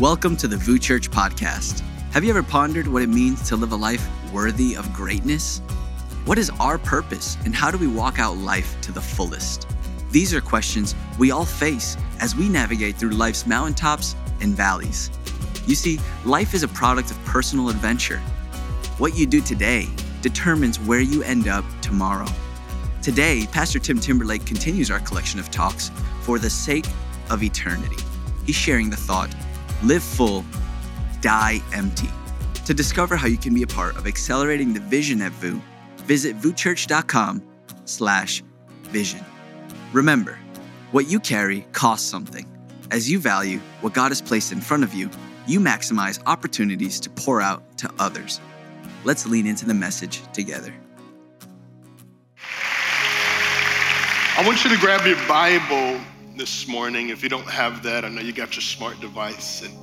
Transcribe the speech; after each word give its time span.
Welcome 0.00 0.36
to 0.36 0.46
the 0.46 0.56
VOUS 0.56 0.78
Church 0.78 1.10
podcast. 1.10 1.80
Have 2.12 2.22
you 2.22 2.30
ever 2.30 2.44
pondered 2.44 2.86
what 2.86 3.02
it 3.02 3.08
means 3.08 3.48
to 3.48 3.56
live 3.56 3.72
a 3.72 3.76
life 3.76 4.08
worthy 4.32 4.76
of 4.76 4.92
greatness? 4.92 5.58
What 6.24 6.38
is 6.38 6.50
our 6.60 6.78
purpose 6.78 7.36
and 7.44 7.52
how 7.52 7.72
do 7.72 7.78
we 7.78 7.88
walk 7.88 8.20
out 8.20 8.36
life 8.36 8.80
to 8.82 8.92
the 8.92 9.00
fullest? 9.00 9.66
These 10.12 10.32
are 10.32 10.40
questions 10.40 10.94
we 11.18 11.32
all 11.32 11.44
face 11.44 11.96
as 12.20 12.36
we 12.36 12.48
navigate 12.48 12.94
through 12.94 13.10
life's 13.10 13.44
mountaintops 13.44 14.14
and 14.40 14.54
valleys. 14.54 15.10
You 15.66 15.74
see, 15.74 15.98
life 16.24 16.54
is 16.54 16.62
a 16.62 16.68
product 16.68 17.10
of 17.10 17.18
personal 17.24 17.68
adventure. 17.68 18.20
What 18.98 19.16
you 19.16 19.26
do 19.26 19.40
today 19.40 19.88
determines 20.22 20.78
where 20.78 21.00
you 21.00 21.24
end 21.24 21.48
up 21.48 21.64
tomorrow. 21.82 22.28
Today, 23.02 23.48
Pastor 23.50 23.80
Tim 23.80 23.98
Timberlake 23.98 24.46
continues 24.46 24.92
our 24.92 25.00
collection 25.00 25.40
of 25.40 25.50
talks 25.50 25.90
for 26.20 26.38
the 26.38 26.50
sake 26.50 26.86
of 27.30 27.42
eternity. 27.42 28.00
He's 28.46 28.54
sharing 28.54 28.90
the 28.90 28.96
thought 28.96 29.34
live 29.82 30.02
full, 30.02 30.44
die 31.20 31.60
empty. 31.72 32.08
To 32.64 32.74
discover 32.74 33.16
how 33.16 33.26
you 33.26 33.38
can 33.38 33.54
be 33.54 33.62
a 33.62 33.66
part 33.66 33.96
of 33.96 34.06
accelerating 34.06 34.74
the 34.74 34.80
vision 34.80 35.22
at 35.22 35.32
VOUS, 35.32 35.60
visit 35.98 36.36
vouschurch.com 36.38 37.42
slash 37.84 38.42
vision. 38.84 39.24
Remember, 39.92 40.38
what 40.90 41.08
you 41.08 41.20
carry 41.20 41.62
costs 41.72 42.08
something. 42.08 42.46
As 42.90 43.10
you 43.10 43.18
value 43.18 43.58
what 43.80 43.92
God 43.92 44.08
has 44.08 44.22
placed 44.22 44.52
in 44.52 44.60
front 44.60 44.84
of 44.84 44.94
you, 44.94 45.10
you 45.46 45.60
maximize 45.60 46.20
opportunities 46.26 47.00
to 47.00 47.10
pour 47.10 47.40
out 47.40 47.78
to 47.78 47.90
others. 47.98 48.40
Let's 49.04 49.26
lean 49.26 49.46
into 49.46 49.64
the 49.64 49.74
message 49.74 50.22
together. 50.32 50.74
I 54.36 54.46
want 54.46 54.62
you 54.62 54.70
to 54.70 54.76
grab 54.78 55.06
your 55.06 55.16
Bible 55.26 56.00
this 56.38 56.68
morning. 56.68 57.08
If 57.08 57.24
you 57.24 57.28
don't 57.28 57.48
have 57.48 57.82
that, 57.82 58.04
I 58.04 58.08
know 58.08 58.20
you 58.20 58.32
got 58.32 58.54
your 58.54 58.62
smart 58.62 59.00
device. 59.00 59.62
And 59.62 59.74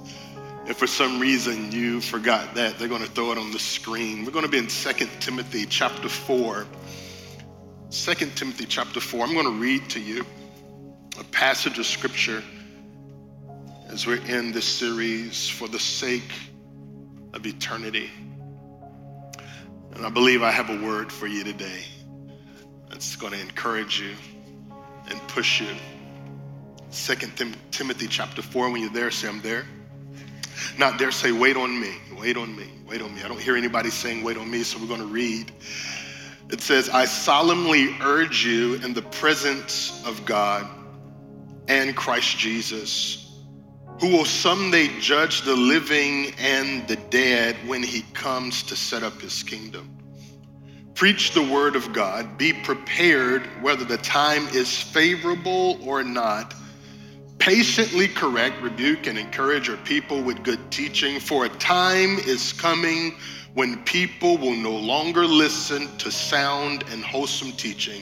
if 0.70 0.78
for 0.78 0.88
some 0.88 1.20
reason 1.20 1.70
you 1.74 2.00
forgot 2.00 2.56
that, 2.56 2.80
they're 2.80 2.88
going 2.88 3.04
to 3.04 3.12
throw 3.12 3.34
it 3.34 3.38
on 3.38 3.52
the 3.52 3.60
screen. 3.60 4.24
We're 4.24 4.32
going 4.32 4.46
to 4.46 4.52
be 4.52 4.58
in 4.58 4.68
2 4.68 5.08
Timothy 5.20 5.66
chapter 5.66 6.08
4. 6.08 6.66
2 7.92 8.14
Timothy 8.36 8.66
chapter 8.66 9.02
4. 9.02 9.26
I'm 9.26 9.34
going 9.34 9.46
to 9.46 9.52
read 9.52 9.90
to 9.90 10.00
you 10.00 10.26
a 11.20 11.24
passage 11.26 11.78
of 11.78 11.86
scripture 11.86 12.42
as 13.90 14.08
we're 14.08 14.26
in 14.26 14.54
this 14.54 14.66
series 14.66 15.50
for 15.50 15.68
the 15.68 15.80
sake 15.80 16.32
of 17.34 17.46
eternity. 17.46 18.10
And 19.94 20.06
I 20.06 20.10
believe 20.10 20.42
I 20.42 20.52
have 20.52 20.70
a 20.70 20.82
word 20.82 21.12
for 21.12 21.28
you 21.28 21.44
today 21.44 21.84
that's 22.90 23.18
going 23.18 23.34
to 23.34 23.42
encourage 23.42 24.00
you 24.00 24.16
and 25.10 25.20
push 25.28 25.60
you. 25.60 25.68
Second 26.90 27.36
Tim- 27.36 27.56
Timothy 27.72 28.08
chapter 28.08 28.42
4, 28.42 28.70
when 28.72 28.82
you're 28.82 28.90
there, 28.90 29.12
say, 29.12 29.28
I'm 29.28 29.42
there. 29.42 29.66
Not 30.78 30.98
there, 30.98 31.12
say, 31.12 31.32
wait 31.32 31.58
on 31.58 31.80
me, 31.80 31.94
wait 32.18 32.38
on 32.38 32.56
me, 32.56 32.68
wait 32.88 33.02
on 33.02 33.14
me. 33.14 33.24
I 33.24 33.28
don't 33.28 33.40
hear 33.40 33.56
anybody 33.56 33.90
saying, 33.90 34.24
wait 34.24 34.38
on 34.38 34.50
me, 34.50 34.64
so 34.64 34.80
we're 34.80 34.88
going 34.88 35.02
to 35.02 35.06
read. 35.06 35.52
It 36.50 36.62
says, 36.62 36.90
I 36.90 37.06
solemnly 37.06 37.96
urge 38.02 38.46
you 38.46 38.76
in 38.76 38.94
the 38.94 39.02
presence 39.02 40.04
of 40.06 40.26
God 40.26 40.68
and 41.68 41.96
Christ 41.96 42.38
Jesus, 42.38 43.42
who 44.00 44.10
will 44.10 44.26
someday 44.26 44.88
judge 45.00 45.42
the 45.42 45.56
living 45.56 46.34
and 46.38 46.88
the 46.88 46.98
dead 47.10 47.56
when 47.66 47.82
he 47.82 48.02
comes 48.14 48.62
to 48.64 48.76
set 48.76 49.04
up 49.04 49.20
his 49.20 49.42
kingdom. 49.44 49.98
Preach 50.94 51.34
the 51.34 51.42
word 51.42 51.76
of 51.76 51.92
God. 51.92 52.38
Be 52.38 52.54
prepared 52.54 53.48
whether 53.62 53.84
the 53.84 53.98
time 53.98 54.48
is 54.50 54.82
favorable 54.82 55.78
or 55.86 56.04
not. 56.04 56.54
Patiently 57.40 58.08
correct, 58.08 58.62
rebuke, 58.62 59.08
and 59.08 59.18
encourage 59.18 59.68
your 59.68 59.78
people 59.78 60.22
with 60.22 60.44
good 60.44 60.72
teaching, 60.72 61.20
for 61.20 61.46
a 61.46 61.50
time 61.50 62.18
is 62.20 62.54
coming 62.54 63.18
when 63.54 63.84
people 63.84 64.38
will 64.38 64.56
no 64.56 64.76
longer 64.76 65.26
listen 65.26 65.96
to 65.98 66.12
sound 66.12 66.84
and 66.92 67.04
wholesome 67.04 67.52
teaching. 67.54 68.02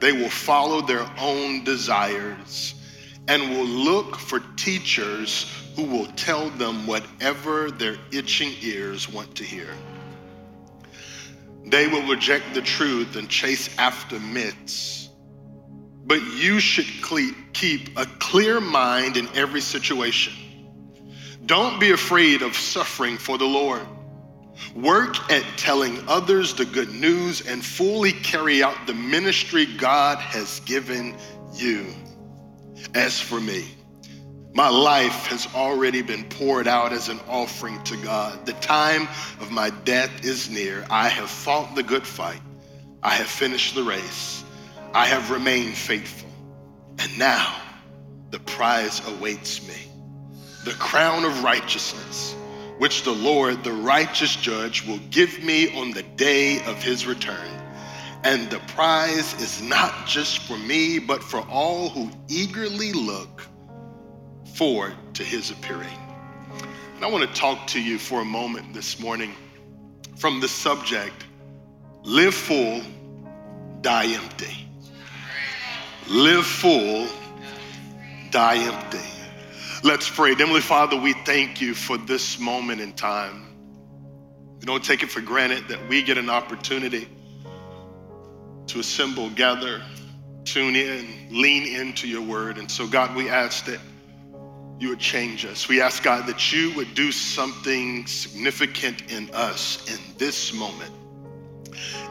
They 0.00 0.12
will 0.12 0.30
follow 0.30 0.80
their 0.80 1.06
own 1.18 1.64
desires 1.64 2.74
and 3.28 3.50
will 3.50 3.66
look 3.66 4.16
for 4.16 4.40
teachers 4.56 5.50
who 5.76 5.84
will 5.84 6.06
tell 6.16 6.50
them 6.50 6.86
whatever 6.86 7.70
their 7.70 7.96
itching 8.12 8.54
ears 8.62 9.08
want 9.08 9.34
to 9.36 9.44
hear. 9.44 9.68
They 11.66 11.88
will 11.88 12.06
reject 12.06 12.54
the 12.54 12.62
truth 12.62 13.16
and 13.16 13.28
chase 13.28 13.70
after 13.78 14.20
myths. 14.20 15.03
But 16.06 16.22
you 16.22 16.60
should 16.60 16.86
keep 17.52 17.98
a 17.98 18.06
clear 18.18 18.60
mind 18.60 19.16
in 19.16 19.28
every 19.34 19.62
situation. 19.62 20.32
Don't 21.46 21.80
be 21.80 21.90
afraid 21.90 22.42
of 22.42 22.54
suffering 22.56 23.16
for 23.16 23.38
the 23.38 23.46
Lord. 23.46 23.86
Work 24.74 25.32
at 25.32 25.44
telling 25.56 25.98
others 26.08 26.54
the 26.54 26.64
good 26.64 26.92
news 26.92 27.46
and 27.46 27.64
fully 27.64 28.12
carry 28.12 28.62
out 28.62 28.86
the 28.86 28.94
ministry 28.94 29.66
God 29.66 30.18
has 30.18 30.60
given 30.60 31.16
you. 31.54 31.86
As 32.94 33.20
for 33.20 33.40
me, 33.40 33.64
my 34.52 34.68
life 34.68 35.26
has 35.26 35.48
already 35.54 36.02
been 36.02 36.24
poured 36.24 36.68
out 36.68 36.92
as 36.92 37.08
an 37.08 37.18
offering 37.28 37.82
to 37.84 37.96
God. 37.96 38.46
The 38.46 38.52
time 38.54 39.08
of 39.40 39.50
my 39.50 39.70
death 39.70 40.24
is 40.24 40.48
near. 40.48 40.86
I 40.90 41.08
have 41.08 41.28
fought 41.28 41.74
the 41.74 41.82
good 41.82 42.06
fight. 42.06 42.40
I 43.02 43.10
have 43.14 43.26
finished 43.26 43.74
the 43.74 43.82
race. 43.82 44.43
I 44.94 45.06
have 45.06 45.30
remained 45.30 45.76
faithful. 45.76 46.30
And 46.98 47.18
now 47.18 47.60
the 48.30 48.38
prize 48.38 49.06
awaits 49.08 49.66
me 49.66 49.74
the 50.64 50.72
crown 50.72 51.24
of 51.24 51.44
righteousness, 51.44 52.34
which 52.78 53.02
the 53.02 53.12
Lord, 53.12 53.62
the 53.64 53.72
righteous 53.72 54.34
judge, 54.34 54.86
will 54.86 55.00
give 55.10 55.44
me 55.44 55.78
on 55.78 55.90
the 55.90 56.02
day 56.02 56.62
of 56.64 56.82
his 56.82 57.06
return. 57.06 57.48
And 58.22 58.48
the 58.48 58.60
prize 58.60 59.34
is 59.42 59.60
not 59.60 60.06
just 60.06 60.38
for 60.44 60.56
me, 60.56 60.98
but 60.98 61.22
for 61.22 61.40
all 61.50 61.90
who 61.90 62.10
eagerly 62.28 62.92
look 62.92 63.42
forward 64.54 64.94
to 65.14 65.22
his 65.22 65.50
appearing. 65.50 65.98
And 66.96 67.04
I 67.04 67.10
want 67.10 67.28
to 67.28 67.34
talk 67.38 67.66
to 67.68 67.82
you 67.82 67.98
for 67.98 68.22
a 68.22 68.24
moment 68.24 68.72
this 68.72 68.98
morning 68.98 69.34
from 70.16 70.40
the 70.40 70.48
subject 70.48 71.26
live 72.02 72.34
full, 72.34 72.80
die 73.82 74.06
empty. 74.14 74.63
Live 76.08 76.44
full, 76.44 77.06
die 78.30 78.58
empty. 78.58 78.98
Let's 79.82 80.08
pray. 80.08 80.34
Heavenly 80.34 80.60
Father, 80.60 81.00
we 81.00 81.14
thank 81.24 81.62
you 81.62 81.72
for 81.72 81.96
this 81.96 82.38
moment 82.38 82.82
in 82.82 82.92
time. 82.92 83.46
We 84.60 84.66
don't 84.66 84.84
take 84.84 85.02
it 85.02 85.10
for 85.10 85.22
granted 85.22 85.68
that 85.68 85.88
we 85.88 86.02
get 86.02 86.18
an 86.18 86.28
opportunity 86.28 87.08
to 88.66 88.80
assemble, 88.80 89.30
gather, 89.30 89.82
tune 90.44 90.76
in, 90.76 91.06
lean 91.30 91.66
into 91.66 92.06
your 92.06 92.22
word. 92.22 92.58
And 92.58 92.70
so, 92.70 92.86
God, 92.86 93.16
we 93.16 93.30
ask 93.30 93.64
that 93.64 93.80
you 94.78 94.90
would 94.90 95.00
change 95.00 95.46
us. 95.46 95.68
We 95.68 95.80
ask, 95.80 96.02
God, 96.02 96.26
that 96.26 96.52
you 96.52 96.74
would 96.76 96.94
do 96.94 97.12
something 97.12 98.06
significant 98.06 99.10
in 99.10 99.30
us 99.32 99.90
in 99.90 99.98
this 100.18 100.52
moment. 100.52 100.92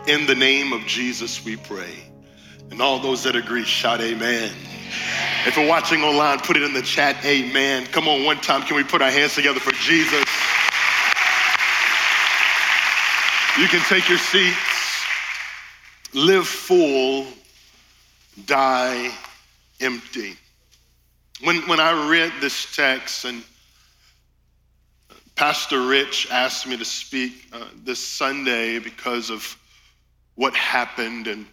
In 0.08 0.26
the 0.26 0.36
name 0.36 0.74
of 0.74 0.82
Jesus, 0.88 1.46
we 1.46 1.58
pray. 1.58 2.13
And 2.74 2.82
all 2.82 2.98
those 2.98 3.22
that 3.26 3.36
agree, 3.36 3.66
shout 3.66 4.02
amen. 4.02 4.52
If 5.46 5.56
you're 5.56 5.68
watching 5.68 6.02
online, 6.02 6.40
put 6.40 6.58
it 6.58 6.64
in 6.64 6.74
the 6.74 6.82
chat, 6.82 7.24
amen. 7.24 7.86
Come 7.92 8.08
on, 8.08 8.26
one 8.26 8.38
time, 8.38 8.64
can 8.64 8.76
we 8.76 8.84
put 8.84 9.00
our 9.00 9.12
hands 9.12 9.36
together 9.36 9.60
for 9.60 9.74
Jesus? 9.74 10.26
You 13.60 13.68
can 13.68 13.80
take 13.82 14.10
your 14.10 14.18
seats. 14.18 14.58
Live 16.16 16.48
full, 16.48 17.28
die 18.48 19.12
empty. 19.80 20.34
When, 21.44 21.58
when 21.68 21.80
I 21.80 22.10
read 22.10 22.34
this 22.42 22.76
text, 22.76 23.26
and 23.26 23.44
Pastor 25.36 25.86
Rich 25.86 26.28
asked 26.32 26.66
me 26.66 26.76
to 26.78 26.86
speak 26.86 27.34
uh, 27.54 27.66
this 27.84 28.00
Sunday 28.00 28.80
because 28.80 29.30
of 29.30 29.60
what 30.34 30.56
happened 30.56 31.28
and 31.28 31.46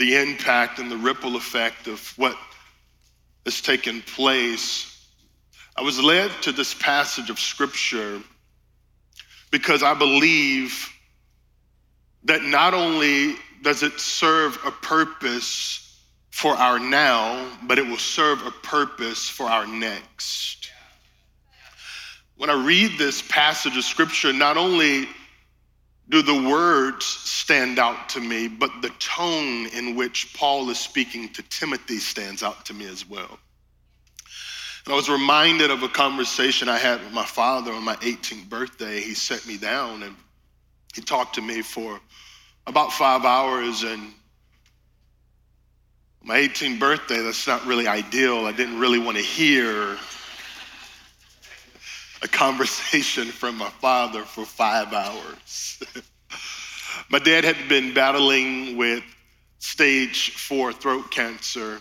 the 0.00 0.16
impact 0.16 0.78
and 0.78 0.90
the 0.90 0.96
ripple 0.96 1.36
effect 1.36 1.86
of 1.86 2.00
what 2.16 2.34
has 3.44 3.60
taken 3.60 4.00
place, 4.00 5.06
I 5.76 5.82
was 5.82 6.02
led 6.02 6.30
to 6.42 6.52
this 6.52 6.72
passage 6.72 7.28
of 7.28 7.38
Scripture 7.38 8.18
because 9.50 9.82
I 9.82 9.92
believe 9.92 10.88
that 12.24 12.42
not 12.42 12.72
only 12.72 13.36
does 13.62 13.82
it 13.82 14.00
serve 14.00 14.58
a 14.64 14.70
purpose 14.70 16.00
for 16.30 16.54
our 16.54 16.78
now, 16.78 17.50
but 17.64 17.78
it 17.78 17.86
will 17.86 17.98
serve 17.98 18.46
a 18.46 18.50
purpose 18.50 19.28
for 19.28 19.50
our 19.50 19.66
next. 19.66 20.70
When 22.38 22.48
I 22.48 22.64
read 22.64 22.96
this 22.96 23.20
passage 23.20 23.76
of 23.76 23.84
scripture, 23.84 24.32
not 24.32 24.56
only 24.56 25.08
do 26.10 26.22
the 26.22 26.48
words 26.48 27.06
stand 27.06 27.78
out 27.78 28.08
to 28.10 28.20
me, 28.20 28.48
but 28.48 28.70
the 28.82 28.90
tone 28.98 29.66
in 29.68 29.94
which 29.94 30.34
Paul 30.34 30.68
is 30.68 30.78
speaking 30.78 31.28
to 31.30 31.42
Timothy 31.44 31.98
stands 31.98 32.42
out 32.42 32.66
to 32.66 32.74
me 32.74 32.86
as 32.86 33.08
well. 33.08 33.38
And 34.84 34.92
I 34.92 34.96
was 34.96 35.08
reminded 35.08 35.70
of 35.70 35.84
a 35.84 35.88
conversation 35.88 36.68
I 36.68 36.78
had 36.78 37.00
with 37.04 37.12
my 37.12 37.24
father 37.24 37.72
on 37.72 37.84
my 37.84 37.94
18th 37.96 38.48
birthday. 38.48 39.00
He 39.00 39.14
sat 39.14 39.46
me 39.46 39.56
down 39.56 40.02
and 40.02 40.16
he 40.94 41.00
talked 41.00 41.36
to 41.36 41.42
me 41.42 41.62
for 41.62 42.00
about 42.66 42.92
five 42.92 43.24
hours. 43.24 43.84
And 43.84 44.12
my 46.24 46.38
18th 46.38 46.80
birthday, 46.80 47.22
that's 47.22 47.46
not 47.46 47.64
really 47.66 47.86
ideal. 47.86 48.46
I 48.46 48.52
didn't 48.52 48.80
really 48.80 48.98
want 48.98 49.16
to 49.16 49.22
hear 49.22 49.96
a 52.22 52.28
conversation 52.28 53.26
from 53.40 53.56
my 53.56 53.70
father 53.70 54.22
for 54.24 54.44
five 54.44 54.92
hours. 54.92 55.82
my 57.10 57.18
dad 57.18 57.44
had 57.44 57.68
been 57.68 57.94
battling 57.94 58.76
with 58.76 59.02
stage 59.58 60.30
four 60.36 60.72
throat 60.72 61.10
cancer 61.10 61.80